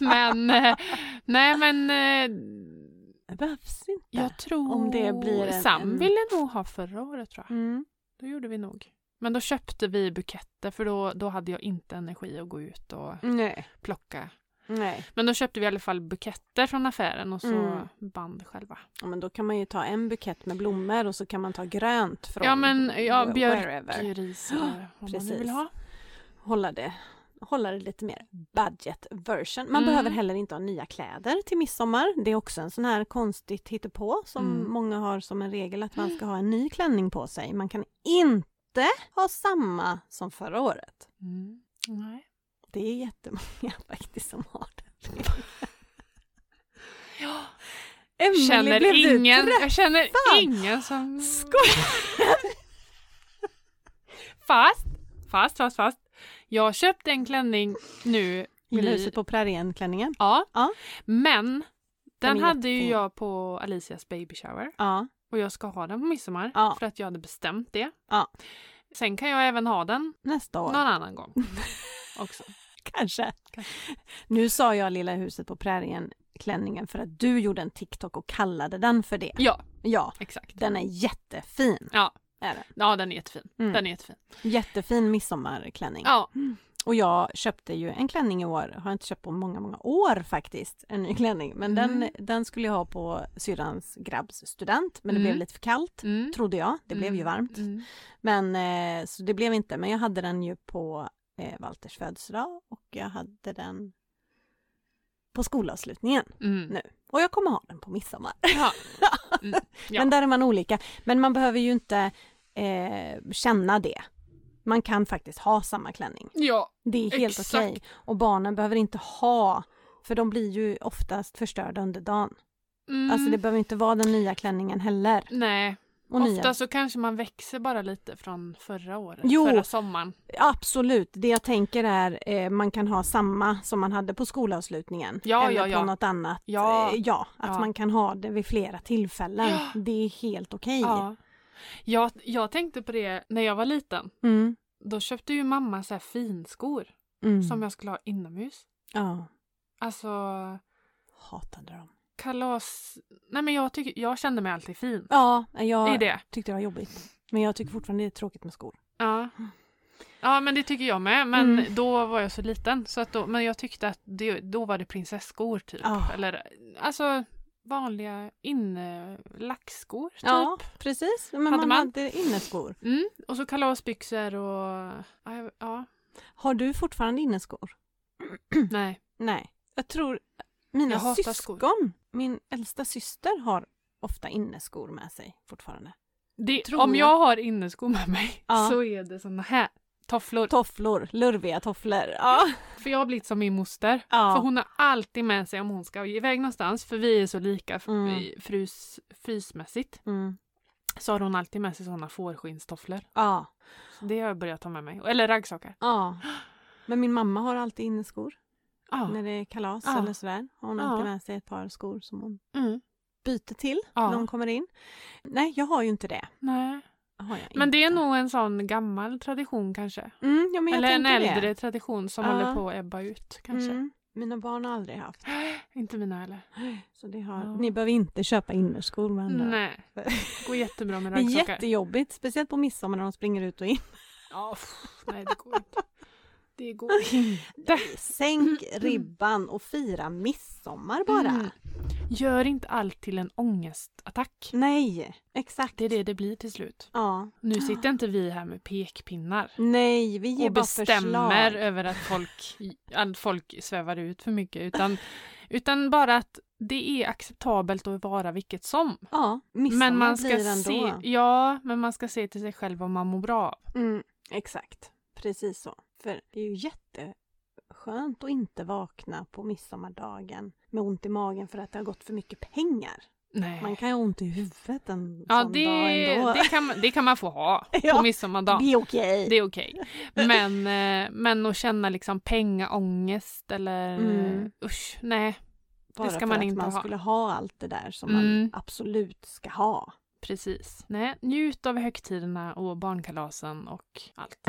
[0.00, 0.76] Men, eh,
[1.24, 2.36] nej men eh,
[3.28, 4.06] Det behövs inte.
[4.10, 4.74] jag tror...
[4.74, 7.56] Om det blir en- Sam ville nog ha förra året tror jag.
[7.56, 7.84] Mm.
[8.20, 8.86] Då gjorde vi nog.
[9.22, 12.92] Men då köpte vi buketter för då, då hade jag inte energi att gå ut
[12.92, 13.68] och Nej.
[13.82, 14.30] plocka.
[14.66, 15.06] Nej.
[15.14, 17.88] Men då köpte vi i alla fall buketter från affären och så Mm.
[17.98, 18.78] band själva.
[19.00, 21.52] Ja, men då kan man ju ta en bukett med blommor och så kan man
[21.52, 24.14] ta grönt från Ja men ja, wh- björk, wherever.
[24.14, 25.68] ris eller vad man nu vill ha.
[26.38, 26.92] Hålla det,
[27.40, 29.64] hålla det lite mer budget version.
[29.72, 29.86] Man Mm.
[29.92, 32.24] behöver heller inte ha nya kläder till midsommar.
[32.24, 34.72] Det är också en sån här konstigt hittepå som Mm.
[34.72, 37.52] många har som en regel att man ska ha en ny klänning på sig.
[37.52, 38.48] Man kan inte
[39.14, 41.08] ha samma som förra året.
[41.22, 41.62] Mm.
[41.88, 42.26] Nej.
[42.70, 44.84] Det är jättemånga faktiskt som har det.
[47.20, 47.40] Ja.
[48.18, 49.56] Emelie, Känner blev du ingen, trött?
[49.60, 50.08] jag känner
[50.42, 51.20] ingen som...
[51.20, 52.36] Skojar!
[54.46, 54.86] Fast,
[55.30, 55.98] fast, fast, fast.
[56.48, 58.46] Jag köpte en klänning nu.
[58.70, 60.14] I- huset på prärien-klänningen?
[60.18, 60.44] Ja.
[60.52, 60.72] Ja.
[61.04, 64.72] Men Den den hade ju jag på Alicias baby shower.
[64.78, 65.08] Ja.
[65.32, 66.50] Och jag ska ha den på midsommar.
[66.54, 66.76] Ja.
[66.78, 67.90] För att jag hade bestämt det.
[68.10, 68.30] Ja.
[68.94, 70.66] Sen kan jag även ha den Nästa år.
[70.72, 71.32] någon annan gång.
[72.18, 72.44] Också.
[72.82, 73.32] Kanske.
[73.50, 73.72] Kanske.
[74.26, 76.10] Nu sa jag Lilla huset på prärien
[76.40, 79.32] klänningen för att du gjorde en TikTok och kallade den för det.
[79.38, 80.60] Ja, Ja, exakt.
[80.60, 81.88] den är jättefin.
[81.92, 82.14] Ja.
[82.40, 82.64] Är den.
[82.76, 83.42] Ja, den är jättefin.
[83.58, 83.72] Mm.
[83.72, 84.16] Den är jättefin.
[84.42, 86.02] Jättefin midsommarklänning.
[86.06, 86.30] Ja.
[86.84, 90.22] Och jag köpte ju en klänning i år, har inte köpt på många, många år
[90.22, 91.52] faktiskt, en ny klänning.
[91.56, 92.00] Men Mm.
[92.00, 95.30] den, den skulle jag ha på syrrans grabbs student, men det Mm.
[95.30, 96.02] blev lite för kallt.
[96.02, 96.32] Mm.
[96.32, 97.32] Trodde jag, det blev ju Mm.
[97.34, 97.58] varmt.
[97.58, 97.82] Mm.
[98.20, 101.08] Men eh, så det blev inte, men jag hade den ju på
[101.38, 103.92] eh, Walters födelsedag och jag hade den
[105.32, 106.24] på skolavslutningen
[106.70, 106.80] nu.
[107.12, 108.32] Och jag kommer ha den på midsommar.
[108.40, 108.72] Ja.
[109.90, 110.00] Ja.
[110.00, 110.78] Men där är man olika.
[111.04, 112.10] Men man behöver ju inte
[112.54, 114.02] eh, känna det.
[114.64, 116.28] Man kan faktiskt ha samma klänning.
[116.34, 116.68] ja.
[116.84, 117.82] Det är helt okej.
[117.92, 119.62] Och barnen behöver inte ha,
[120.04, 122.34] för de blir ju oftast förstörda under dagen.
[122.88, 123.10] Mm.
[123.10, 125.24] Alltså det behöver inte vara den nya klänningen heller.
[125.30, 125.76] Nej,
[126.10, 126.54] Och ofta nya.
[126.54, 129.46] så kanske man växer bara lite från förra året, Jo.
[129.46, 130.12] förra sommaren.
[130.38, 135.20] Absolut, det jag tänker är eh, man kan ha samma som man hade på skolavslutningen.
[135.24, 135.84] Ja, eller ja, på ja.
[135.84, 136.42] något annat.
[136.44, 136.90] Ja.
[136.92, 139.58] Eh, ja att man kan ha det vid flera tillfällen.
[139.74, 140.80] Det är helt okej.
[140.80, 141.16] Ja.
[141.84, 144.10] Jag, jag tänkte på det när jag var liten.
[144.22, 144.56] Mm.
[144.84, 146.84] Då köpte ju mamma så här finskor
[147.24, 147.42] Mm.
[147.42, 148.66] som jag skulle ha inomhus.
[148.92, 149.26] Ja,
[149.78, 150.08] Alltså
[151.18, 151.88] hatade dem.
[152.16, 152.98] kalas...
[153.30, 156.20] Nej men jag, tycker, jag kände mig alltid fin Ja, i jag det.
[156.30, 157.12] tyckte det var jobbigt.
[157.30, 158.78] Men jag tycker fortfarande det är tråkigt med skor.
[158.96, 159.28] Ja.
[160.20, 161.26] ja men det tycker jag med.
[161.28, 161.74] Men Mm.
[161.74, 162.86] då var jag så liten.
[162.86, 165.80] Så att då, men jag tyckte att det, då var det prinsesskor typ.
[165.84, 166.12] Ja.
[166.14, 166.42] Eller
[166.80, 167.24] alltså
[167.64, 170.22] vanliga inne lackskor typ.
[170.22, 171.28] Ja, precis.
[171.32, 171.78] Men Hade man, man?
[171.78, 172.74] hade inneskor.
[172.82, 173.08] Mm.
[173.28, 174.92] Och så kalasbyxor och...
[175.58, 175.84] ja,
[176.34, 177.70] Har du fortfarande inneskor?
[178.70, 179.00] nej.
[179.18, 179.52] Nej.
[179.74, 180.20] Jag tror
[180.72, 181.92] mina Jag syskon, skor.
[182.10, 183.66] min äldsta syster har
[184.00, 185.92] ofta inneskor med sig fortfarande.
[186.36, 187.08] Det, om jag.
[187.10, 188.68] jag har inneskor med mig Ja.
[188.70, 189.68] så är det såna här
[190.12, 190.46] Tofflor.
[190.46, 192.04] Tofflor, lurviga tofflor.
[192.18, 192.40] Ja.
[192.78, 194.00] För jag har blivit som min moster.
[194.10, 194.34] Ja.
[194.36, 197.38] För hon har alltid med sig om hon ska iväg någonstans, för vi är så
[197.38, 198.22] lika Mm.
[198.40, 200.38] frys, frysmässigt, Mm.
[200.98, 203.00] så har hon alltid med sig sådana fårskinnstofflor.
[203.14, 203.46] ja.
[203.98, 205.00] Så det har jag börjat ta med mig.
[205.06, 205.74] Eller raggsockar.
[205.80, 206.16] Ja.
[206.86, 208.34] Men min mamma har alltid inneskor
[208.90, 209.08] Ja.
[209.08, 209.98] när det är kalas Ja.
[209.98, 210.48] eller sådär.
[210.60, 210.84] Har hon Ja.
[210.84, 212.80] alltid med sig ett par skor som hon Mm.
[213.24, 214.66] byter till när hon kommer in.
[215.24, 216.28] Nej, jag har ju inte det.
[216.38, 216.80] Nej.
[217.22, 220.10] Har jag Men det är nog en sån gammal tradition kanske.
[220.22, 221.54] Mm, ja, Eller en äldre det.
[221.54, 222.32] tradition som Ja.
[222.32, 223.70] håller på att ebba ut kanske.
[223.70, 223.90] Mm.
[224.14, 225.22] Mina barn har aldrig haft.
[225.72, 226.40] Inte mina heller.
[226.92, 227.56] Så det har, Ja.
[227.56, 229.44] Ni behöver inte köpa innerskor med andra.
[229.44, 229.70] Nej.
[229.94, 230.04] Det
[230.46, 231.52] går jättebra med Det är raggsockar.
[231.52, 233.76] jättejobbigt, speciellt på midsommar när de springer ut och in.
[234.54, 234.74] Pff,
[235.12, 235.82] nej det går inte.
[236.56, 237.78] Det går inte.
[237.98, 241.28] Sänk ribban och fira midsommar bara.
[241.30, 241.46] Mm.
[242.12, 244.50] Gör inte allt till en ångestattack.
[244.52, 245.76] Nej, exakt.
[245.76, 246.90] Det är det det blir till slut.
[246.92, 247.30] Ja.
[247.40, 251.54] Nu sitter inte vi här med pekpinnar Nej, vi ger och bara bestämmer förslag.
[251.62, 252.56] över att folk,
[252.94, 254.96] att folk svävar ut för mycket utan,
[255.48, 258.96] utan bara att det är acceptabelt att vara vilket som.
[259.10, 260.62] Ja, Men man ska blir ändå.
[261.00, 263.76] se, ja, men man ska se till sig själv vad man mår bra av.
[263.76, 265.74] Mm, exakt, precis så.
[266.02, 271.58] För det är ju jätteskönt att inte vakna på midsommardagen med ont i magen för
[271.58, 273.02] att det har gått för mycket pengar.
[273.34, 273.62] Nej.
[273.62, 276.32] Man kan ju ha ont i huvudet en ja, sån det, dag ändå.
[276.32, 278.64] det, kan, man- det kan man få ha Ja, på midsommardagen.
[278.64, 279.26] Det är okej.
[279.30, 279.80] Det är okej.
[280.14, 284.50] Men, eh, men att känna liksom pengaångest eller Mm.
[284.64, 285.38] usch, nej.
[285.96, 286.80] Bara ska för man att inte man ha.
[286.80, 288.40] skulle ha allt det där som Mm.
[288.40, 289.92] man absolut ska ha.
[290.20, 290.84] Precis.
[290.86, 294.48] Nej, njut av högtiderna och barnkalasen och allt.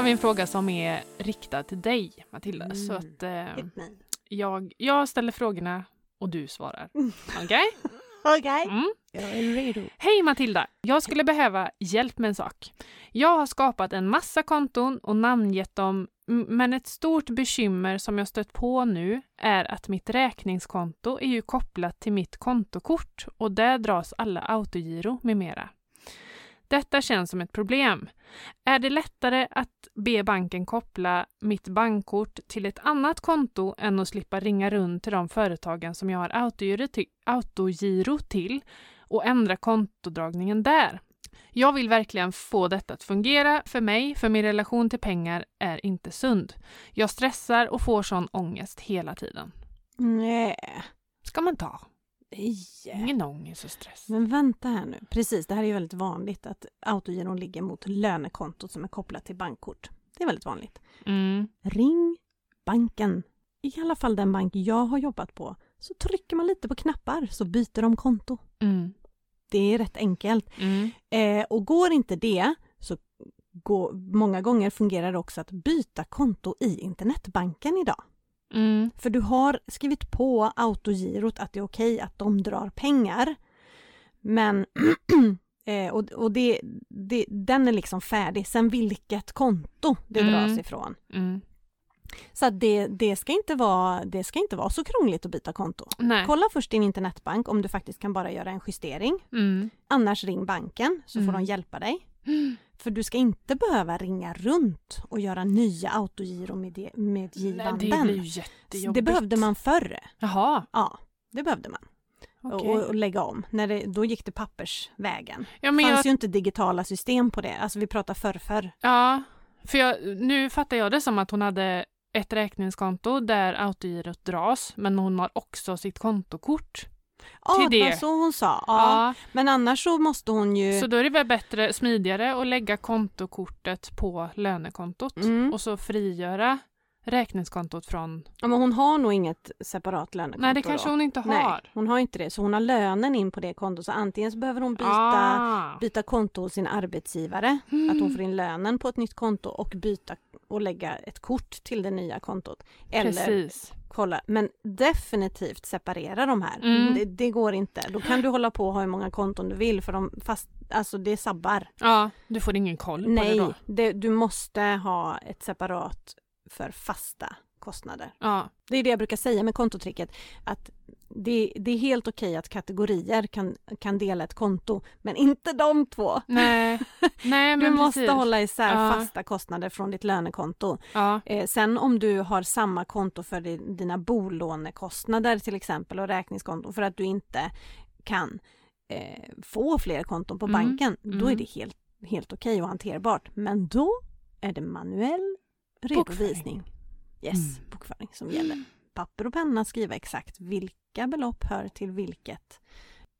[0.00, 2.64] Har vi en fråga som är riktad till dig, Matilda.
[2.64, 2.76] Mm.
[2.76, 3.46] Så att eh,
[4.28, 5.84] jag, jag ställer frågorna
[6.20, 6.88] och du svarar.
[7.44, 7.62] Okej?
[8.24, 8.92] Okej, Mm.
[9.12, 9.80] jag är redo.
[9.98, 10.66] Hej Matilda!
[10.80, 12.72] Jag skulle behöva hjälp med en sak.
[13.12, 18.28] Jag har skapat en massa konton och namngett dem, men ett stort bekymmer som jag
[18.28, 23.78] stött på nu är att mitt räkningskonto är ju kopplat till mitt kontokort och där
[23.78, 25.68] dras alla autogiro med mera.
[26.70, 28.08] Detta känns som ett problem.
[28.64, 34.08] Är det lättare att be banken koppla mitt bankkort till ett annat konto än att
[34.08, 38.60] slippa ringa runt till de företagen som jag har autogiro till, autogiro till
[38.98, 41.00] och ändra kontodragningen där.
[41.52, 45.86] Jag vill verkligen få detta att fungera för mig, för min relation till pengar är
[45.86, 46.52] inte sund.
[46.92, 49.52] Jag stressar och får sån ångest hela tiden.
[49.96, 50.82] Nej.
[51.22, 51.80] Ska man ta?
[52.36, 52.56] Nej.
[52.84, 54.08] Ingen ångest och stress.
[54.08, 55.00] Men vänta här nu.
[55.10, 59.24] Precis, det här är ju väldigt vanligt att autogiron ligger mot lönekontot som är kopplat
[59.24, 59.90] till bankkort.
[60.16, 60.78] Det är väldigt vanligt.
[61.06, 61.48] Mm.
[61.62, 62.16] Ring
[62.64, 63.22] banken.
[63.62, 65.56] I alla fall den bank jag har jobbat på.
[65.78, 68.38] Så trycker man lite på knappar så byter de konto.
[68.58, 68.94] Mm.
[69.50, 70.46] Det är rätt enkelt.
[70.58, 70.90] Mm.
[71.10, 72.96] Eh, och går inte det så
[73.52, 78.02] går, många gånger fungerar det också att byta konto i internetbanken idag.
[78.54, 78.90] Mm.
[78.98, 83.34] För du har skrivit på autogirot att det är okej att de drar pengar.
[84.20, 84.66] Men
[85.64, 88.46] eh, och, och det, det, den är liksom färdig.
[88.46, 90.32] Sen vilket konto det Mm.
[90.32, 90.94] dras ifrån.
[91.12, 91.40] Mm.
[92.32, 95.84] Så det, det, ska inte vara, det ska inte vara så krångligt att byta konto.
[95.98, 96.24] Nej.
[96.26, 99.18] Kolla först din internetbank om du faktiskt kan bara göra en justering.
[99.32, 99.70] Mm.
[99.88, 101.34] Annars ring banken så får Mm.
[101.34, 102.06] de hjälpa dig.
[102.80, 107.78] För du ska inte behöva ringa runt och göra nya Nej, autogiromedgivanden.
[107.78, 108.94] det blir ju jättejobbigt.
[108.94, 109.98] det behövde man förr.
[110.18, 110.98] Jaha, Ja,
[111.32, 111.80] det behövde man.
[112.42, 112.68] okej.
[112.70, 113.46] Och, och lägga om.
[113.50, 115.46] När det, då gick det pappersvägen.
[115.60, 117.56] Ja, Det fanns jag, ju inte digitala system på det.
[117.56, 118.70] Alltså vi pratar förr, förr.
[118.80, 119.22] ja,
[119.64, 124.72] för jag, nu fattar jag det som att hon hade ett räkningskonto där autogirot dras,
[124.76, 126.86] men hon har också sitt kontokort.
[127.44, 128.64] Ja, Till det var så hon sa.
[128.66, 129.14] Ja.
[129.32, 130.80] Men annars så måste hon ju...
[130.80, 135.52] Så då är det väl bättre, smidigare att lägga kontokortet på lönekontot Mm.
[135.52, 136.58] och så frigöra
[137.04, 138.22] räkningskontot från...
[138.40, 140.92] Ja, men hon har nog inget separat lönekonto Nej, det kanske då.
[140.92, 141.32] hon inte har.
[141.34, 142.30] Nej, hon har inte det.
[142.30, 143.84] Så hon har lönen in på det kontot.
[143.84, 145.78] Så antingen så behöver hon byta, Ah.
[145.80, 147.58] byta konto hos sin arbetsgivare.
[147.72, 147.90] Mm.
[147.90, 150.16] Att hon får in lönen på ett nytt konto och byta
[150.48, 152.62] och lägga ett kort till det nya kontot.
[152.90, 153.72] Eller Precis.
[153.94, 156.56] Kolla, men definitivt separera de här.
[156.62, 156.94] Mm.
[156.94, 157.80] Det, det går inte.
[157.90, 160.48] Då kan du hålla på och ha hur många konton du vill för de fast,
[160.70, 161.68] alltså det sabbar.
[161.80, 163.54] Ja, du får ingen koll på det Nej, då.
[163.66, 166.14] det, du måste ha ett separat
[166.50, 168.12] för fasta kostnader.
[168.18, 170.12] Ja, Det är det jag brukar säga med kontotricket.
[170.44, 170.70] Att
[171.14, 175.86] det, det är helt okej att kategorier kan, kan dela ett konto, men inte de
[175.86, 176.20] två.
[176.26, 176.80] nej.
[177.24, 178.14] nej men Du måste precis.
[178.14, 178.92] hålla isär Ja.
[178.92, 180.78] fasta kostnader från ditt lönekonto.
[180.94, 186.08] Ja, Eh, sen om du har samma konto för di- dina bolånekostnader till exempel och
[186.08, 187.50] räkningskonto för att du inte
[188.04, 188.38] kan
[188.88, 191.36] eh, få fler konton på Mm, banken, då är mm.
[191.36, 193.30] det helt, helt okej och hanterbart.
[193.34, 193.90] Men då
[194.40, 195.36] är det manuell
[195.82, 196.62] redovisning.
[197.22, 197.70] Yes, Mm.
[197.70, 198.64] bokföring som gäller.
[198.94, 202.60] Papper och penna skriva exakt vilka belopp hör till vilket,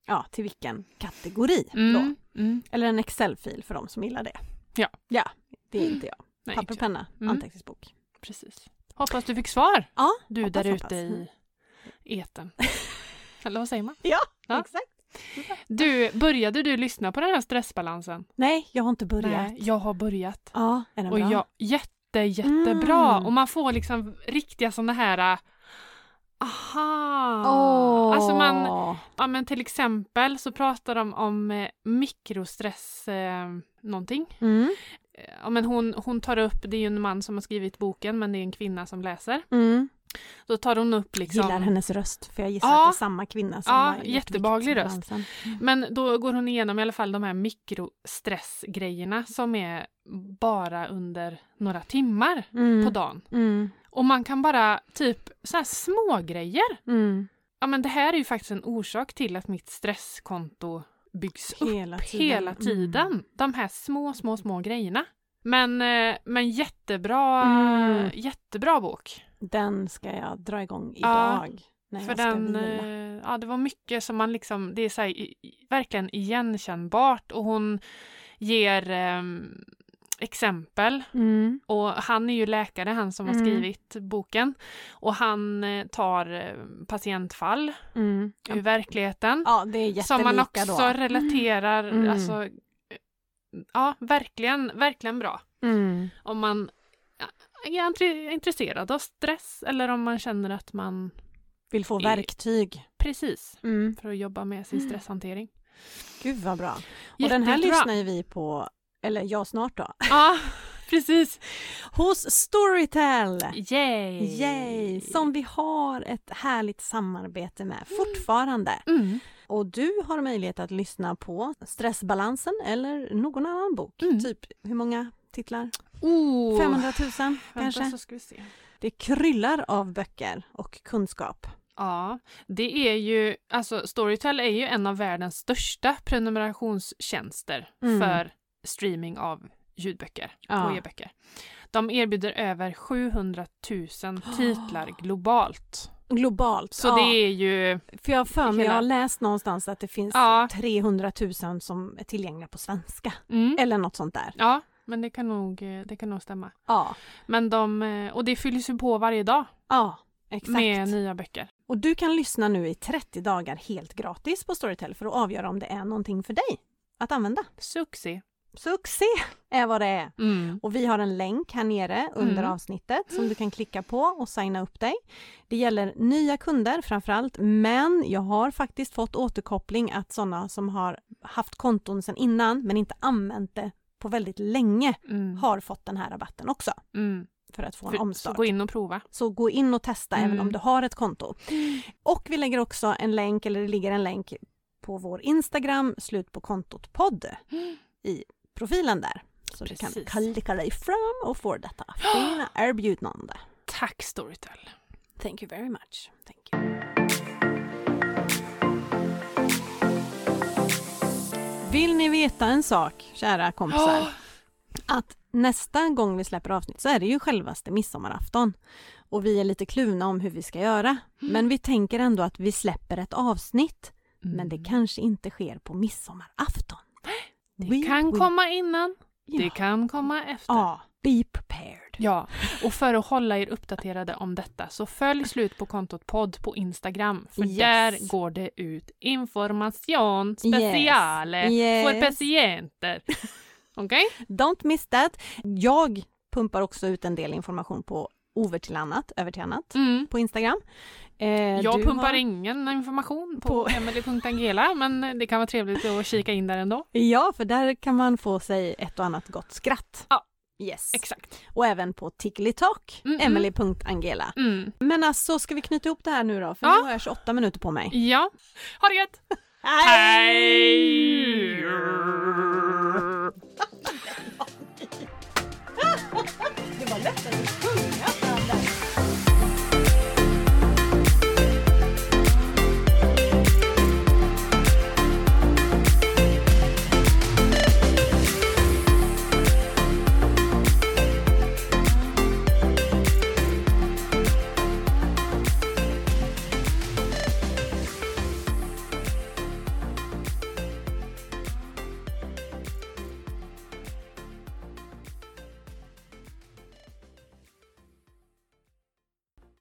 [0.06, 1.78] ja, till vilken kategori då.
[1.78, 2.16] Mm.
[2.36, 2.62] Mm.
[2.70, 4.36] Eller en Excel-fil för de som gillar det.
[4.76, 4.88] Ja.
[5.08, 5.30] Ja,
[5.70, 6.16] det är inte jag.
[6.44, 7.30] Nej, Papper och penna, Mm.
[7.30, 7.94] anteckningsbok.
[8.20, 8.66] Precis.
[8.94, 11.26] Hoppas du fick svar, Ja, du hoppas, där ute
[12.04, 12.50] i etern.
[13.42, 13.94] Eller vad säger man?
[14.02, 14.60] Ja, Ja.
[14.60, 14.86] exakt.
[15.68, 18.24] Du, började du lyssna på den här stressbalansen?
[18.34, 19.32] Nej, jag har inte börjat.
[19.50, 20.50] Nej, jag har börjat.
[20.54, 21.30] Ja, är den Och bra?
[21.32, 23.12] jag, jätte, jättebra.
[23.14, 23.26] Mm.
[23.26, 25.38] Och man får liksom riktiga sådana här...
[26.40, 27.42] Aha!
[27.46, 28.14] Åh.
[28.14, 28.56] Alltså man,
[29.16, 33.46] ja men till exempel så pratar de om eh, mikrostress eh,
[33.80, 34.26] någonting.
[34.40, 34.70] Mm,
[35.12, 37.78] Eh, Ja, men hon, hon tar upp, det är ju en man som har skrivit
[37.78, 39.42] boken men det är en kvinna som läser.
[39.50, 39.88] mm.
[40.46, 41.42] Då tar hon upp liksom...
[41.42, 42.82] Gillar hennes röst, för jag gissar Ja.
[42.88, 44.96] att det är samma kvinna som Ja, gjort jättebehaglig röst.
[44.96, 45.58] Viktbalansen.
[45.60, 49.86] Men då går hon igenom i alla fall de här mikrostressgrejerna som är
[50.40, 52.84] bara under några timmar Mm.
[52.84, 53.20] på dagen.
[53.32, 53.70] Mm.
[53.90, 56.76] Och man kan bara typ så här små grejer.
[56.86, 57.28] Mm.
[57.60, 60.82] Ja men det här är ju faktiskt en orsak till att mitt stresskonto
[61.12, 62.26] byggs upp Hela tiden.
[62.26, 63.06] hela tiden.
[63.06, 63.22] Mm.
[63.34, 65.04] De här små, små, små grejerna.
[65.42, 68.10] Men, eh, men jättebra, Mm.
[68.14, 69.24] jättebra bok.
[69.40, 71.60] Den ska jag dra igång Ja, idag.
[71.88, 72.60] när För jag ska den, vila.
[72.86, 75.34] eh, ja det var mycket som man liksom, det är så här, i-
[75.70, 77.78] verkligen igenkännbart och hon
[78.38, 79.64] ger ehm,
[80.18, 81.60] exempel Mm.
[81.66, 83.46] och han är ju läkare, han som har Mm.
[83.46, 84.54] skrivit boken
[84.90, 88.32] och han eh, tar eh, patientfall Mm.
[88.48, 90.78] ur verkligen Ja, det är jättelika som man också då.
[90.92, 92.10] relaterar, Mm.
[92.10, 92.50] alltså eh,
[93.74, 95.40] ja verkligen, verkligen bra.
[95.62, 96.08] Mm.
[96.22, 96.79] Om man ja,
[97.64, 101.10] är intre- intresserad av stress eller om man känner att man
[101.70, 102.84] Vill få I- verktyg.
[102.98, 103.96] precis Mm.
[104.02, 104.90] för att jobba med sin Mm.
[104.90, 105.48] stresshantering.
[106.22, 106.76] Gud vad bra.
[107.08, 107.76] Och den här Jättebra.
[107.76, 108.68] lyssnar ju vi på,
[109.02, 110.38] eller jag snart då, Ja,
[110.90, 111.40] precis.
[111.92, 113.38] hos Storytel.
[113.72, 114.24] Yay!
[114.40, 115.00] Yay!
[115.00, 118.72] Som vi har ett härligt samarbete med fortfarande.
[118.86, 119.18] Mm.
[119.46, 124.02] Och du har möjlighet att lyssna på Stressbalansen eller någon annan bok.
[124.02, 124.20] Mm.
[124.20, 125.70] Typ, hur många titlar?
[126.00, 126.58] Oh.
[126.58, 127.84] 500 000 Vänta, kanske?
[127.90, 128.42] så ska vi se.
[128.78, 131.46] Det kryllar av böcker och kunskap.
[131.76, 138.00] Ja, det är ju, alltså Storytel är ju en av världens största prenumerationstjänster Mm.
[138.00, 138.32] för
[138.64, 140.70] streaming av ljudböcker Ja.
[140.70, 141.10] och e-böcker.
[141.70, 143.88] De erbjuder över 700 000
[144.36, 145.90] titlar globalt.
[146.08, 146.74] Globalt.
[146.74, 146.94] Så ja.
[146.96, 150.14] det är ju, För jag har för mig, jag har läst någonstans att det finns
[150.14, 150.48] Ja.
[150.52, 151.12] 300
[151.42, 153.12] 000 som är tillgängliga på svenska.
[153.28, 154.32] mm, Eller något sånt där.
[154.36, 154.60] ja,
[154.90, 156.50] men det kan nog, eh, det kan nog stämma.
[156.66, 159.98] Ja, Men de, eh, och det fylls ju på varje dag ja
[160.30, 160.52] exakt.
[160.52, 161.48] med nya böcker.
[161.66, 165.48] Och du kan lyssna nu i 30 dagar helt gratis på Storytel för att avgöra
[165.48, 166.58] om det är någonting för dig
[166.98, 167.42] att använda.
[167.58, 168.20] Succé!
[168.54, 169.04] Succé
[169.50, 170.12] är vad det är!
[170.18, 170.60] Mm.
[170.62, 172.50] Och vi har en länk här nere under Mm.
[172.52, 174.94] avsnittet som du kan klicka på och signa upp dig.
[175.48, 180.98] Det gäller nya kunder framförallt, men jag har faktiskt fått återkoppling att sådana som har
[181.22, 183.70] haft konton sedan innan men inte använt det
[184.00, 185.36] på väldigt länge Mm.
[185.36, 187.26] har fått den här rabatten också Mm.
[187.52, 188.36] för att få en För, så omstart.
[188.36, 189.00] gå in och prova.
[189.10, 190.26] Så gå in och testa Mm.
[190.30, 191.34] även om du har ett konto.
[192.02, 194.34] Och vi lägger också en länk, eller det ligger en länk
[194.80, 197.24] på vår Instagram, slut på kontot podd,
[198.02, 198.24] i
[198.54, 199.22] profilen där.
[199.54, 200.08] Så du Precis.
[200.08, 201.84] kan klicka dig fram och få detta
[202.14, 203.34] fina erbjudande.
[203.64, 204.70] Tack Storytel!
[205.18, 206.10] Thank you very much.
[206.26, 206.59] Thank you.
[211.72, 214.08] Vill ni veta en sak, kära kompisar?
[214.86, 218.52] Att nästa gång vi släpper avsnitt så är det ju självaste midsommarafton.
[219.10, 220.96] Och vi är lite kluvna om hur vi ska göra.
[221.20, 223.92] Men vi tänker ändå att vi släpper ett avsnitt.
[224.20, 224.64] Men det Mm.
[224.64, 226.78] kanske inte sker på midsommarafton.
[227.56, 228.96] Det We kan will- komma innan,
[229.26, 229.38] Ja.
[229.44, 230.54] det kan komma efter.
[230.54, 231.89] Ja, be prepared.
[232.02, 232.26] Ja,
[232.64, 236.56] och för att hålla er uppdaterade om detta så följ slut på kontot podd på
[236.56, 237.56] Instagram för Yes.
[237.58, 241.86] där går det ut information speciale Yes.
[241.88, 243.02] för patienter.
[243.76, 244.02] Okej?
[244.28, 245.22] Don't miss that.
[245.42, 250.06] Jag pumpar också ut en del information på Over till annat, över till annat Mm.
[250.10, 250.60] på Instagram.
[251.18, 251.28] Eh,
[251.60, 256.32] Jag pumpar har- ingen information på, På- emily.angela men det kan vara trevligt att kika
[256.32, 256.84] in där ändå.
[256.92, 260.06] Ja, för där kan man få sig ett och annat gott skratt.
[260.10, 260.24] Ja.
[260.60, 260.90] Yes.
[260.94, 261.38] Exakt.
[261.54, 263.36] Och även på Ticklytalk, Mm, mm.
[263.36, 264.32] emily.angela.
[264.36, 264.72] Mm.
[264.78, 266.54] Men alltså, ska vi knyta ihop det här nu då?
[266.54, 266.74] För Ja.
[266.76, 268.08] nu har jag 28 minuter på mig.
[268.08, 268.30] Ja,
[268.80, 269.20] ha det gött!
[269.62, 271.64] Hej!
[276.78, 277.89] Det var lättare än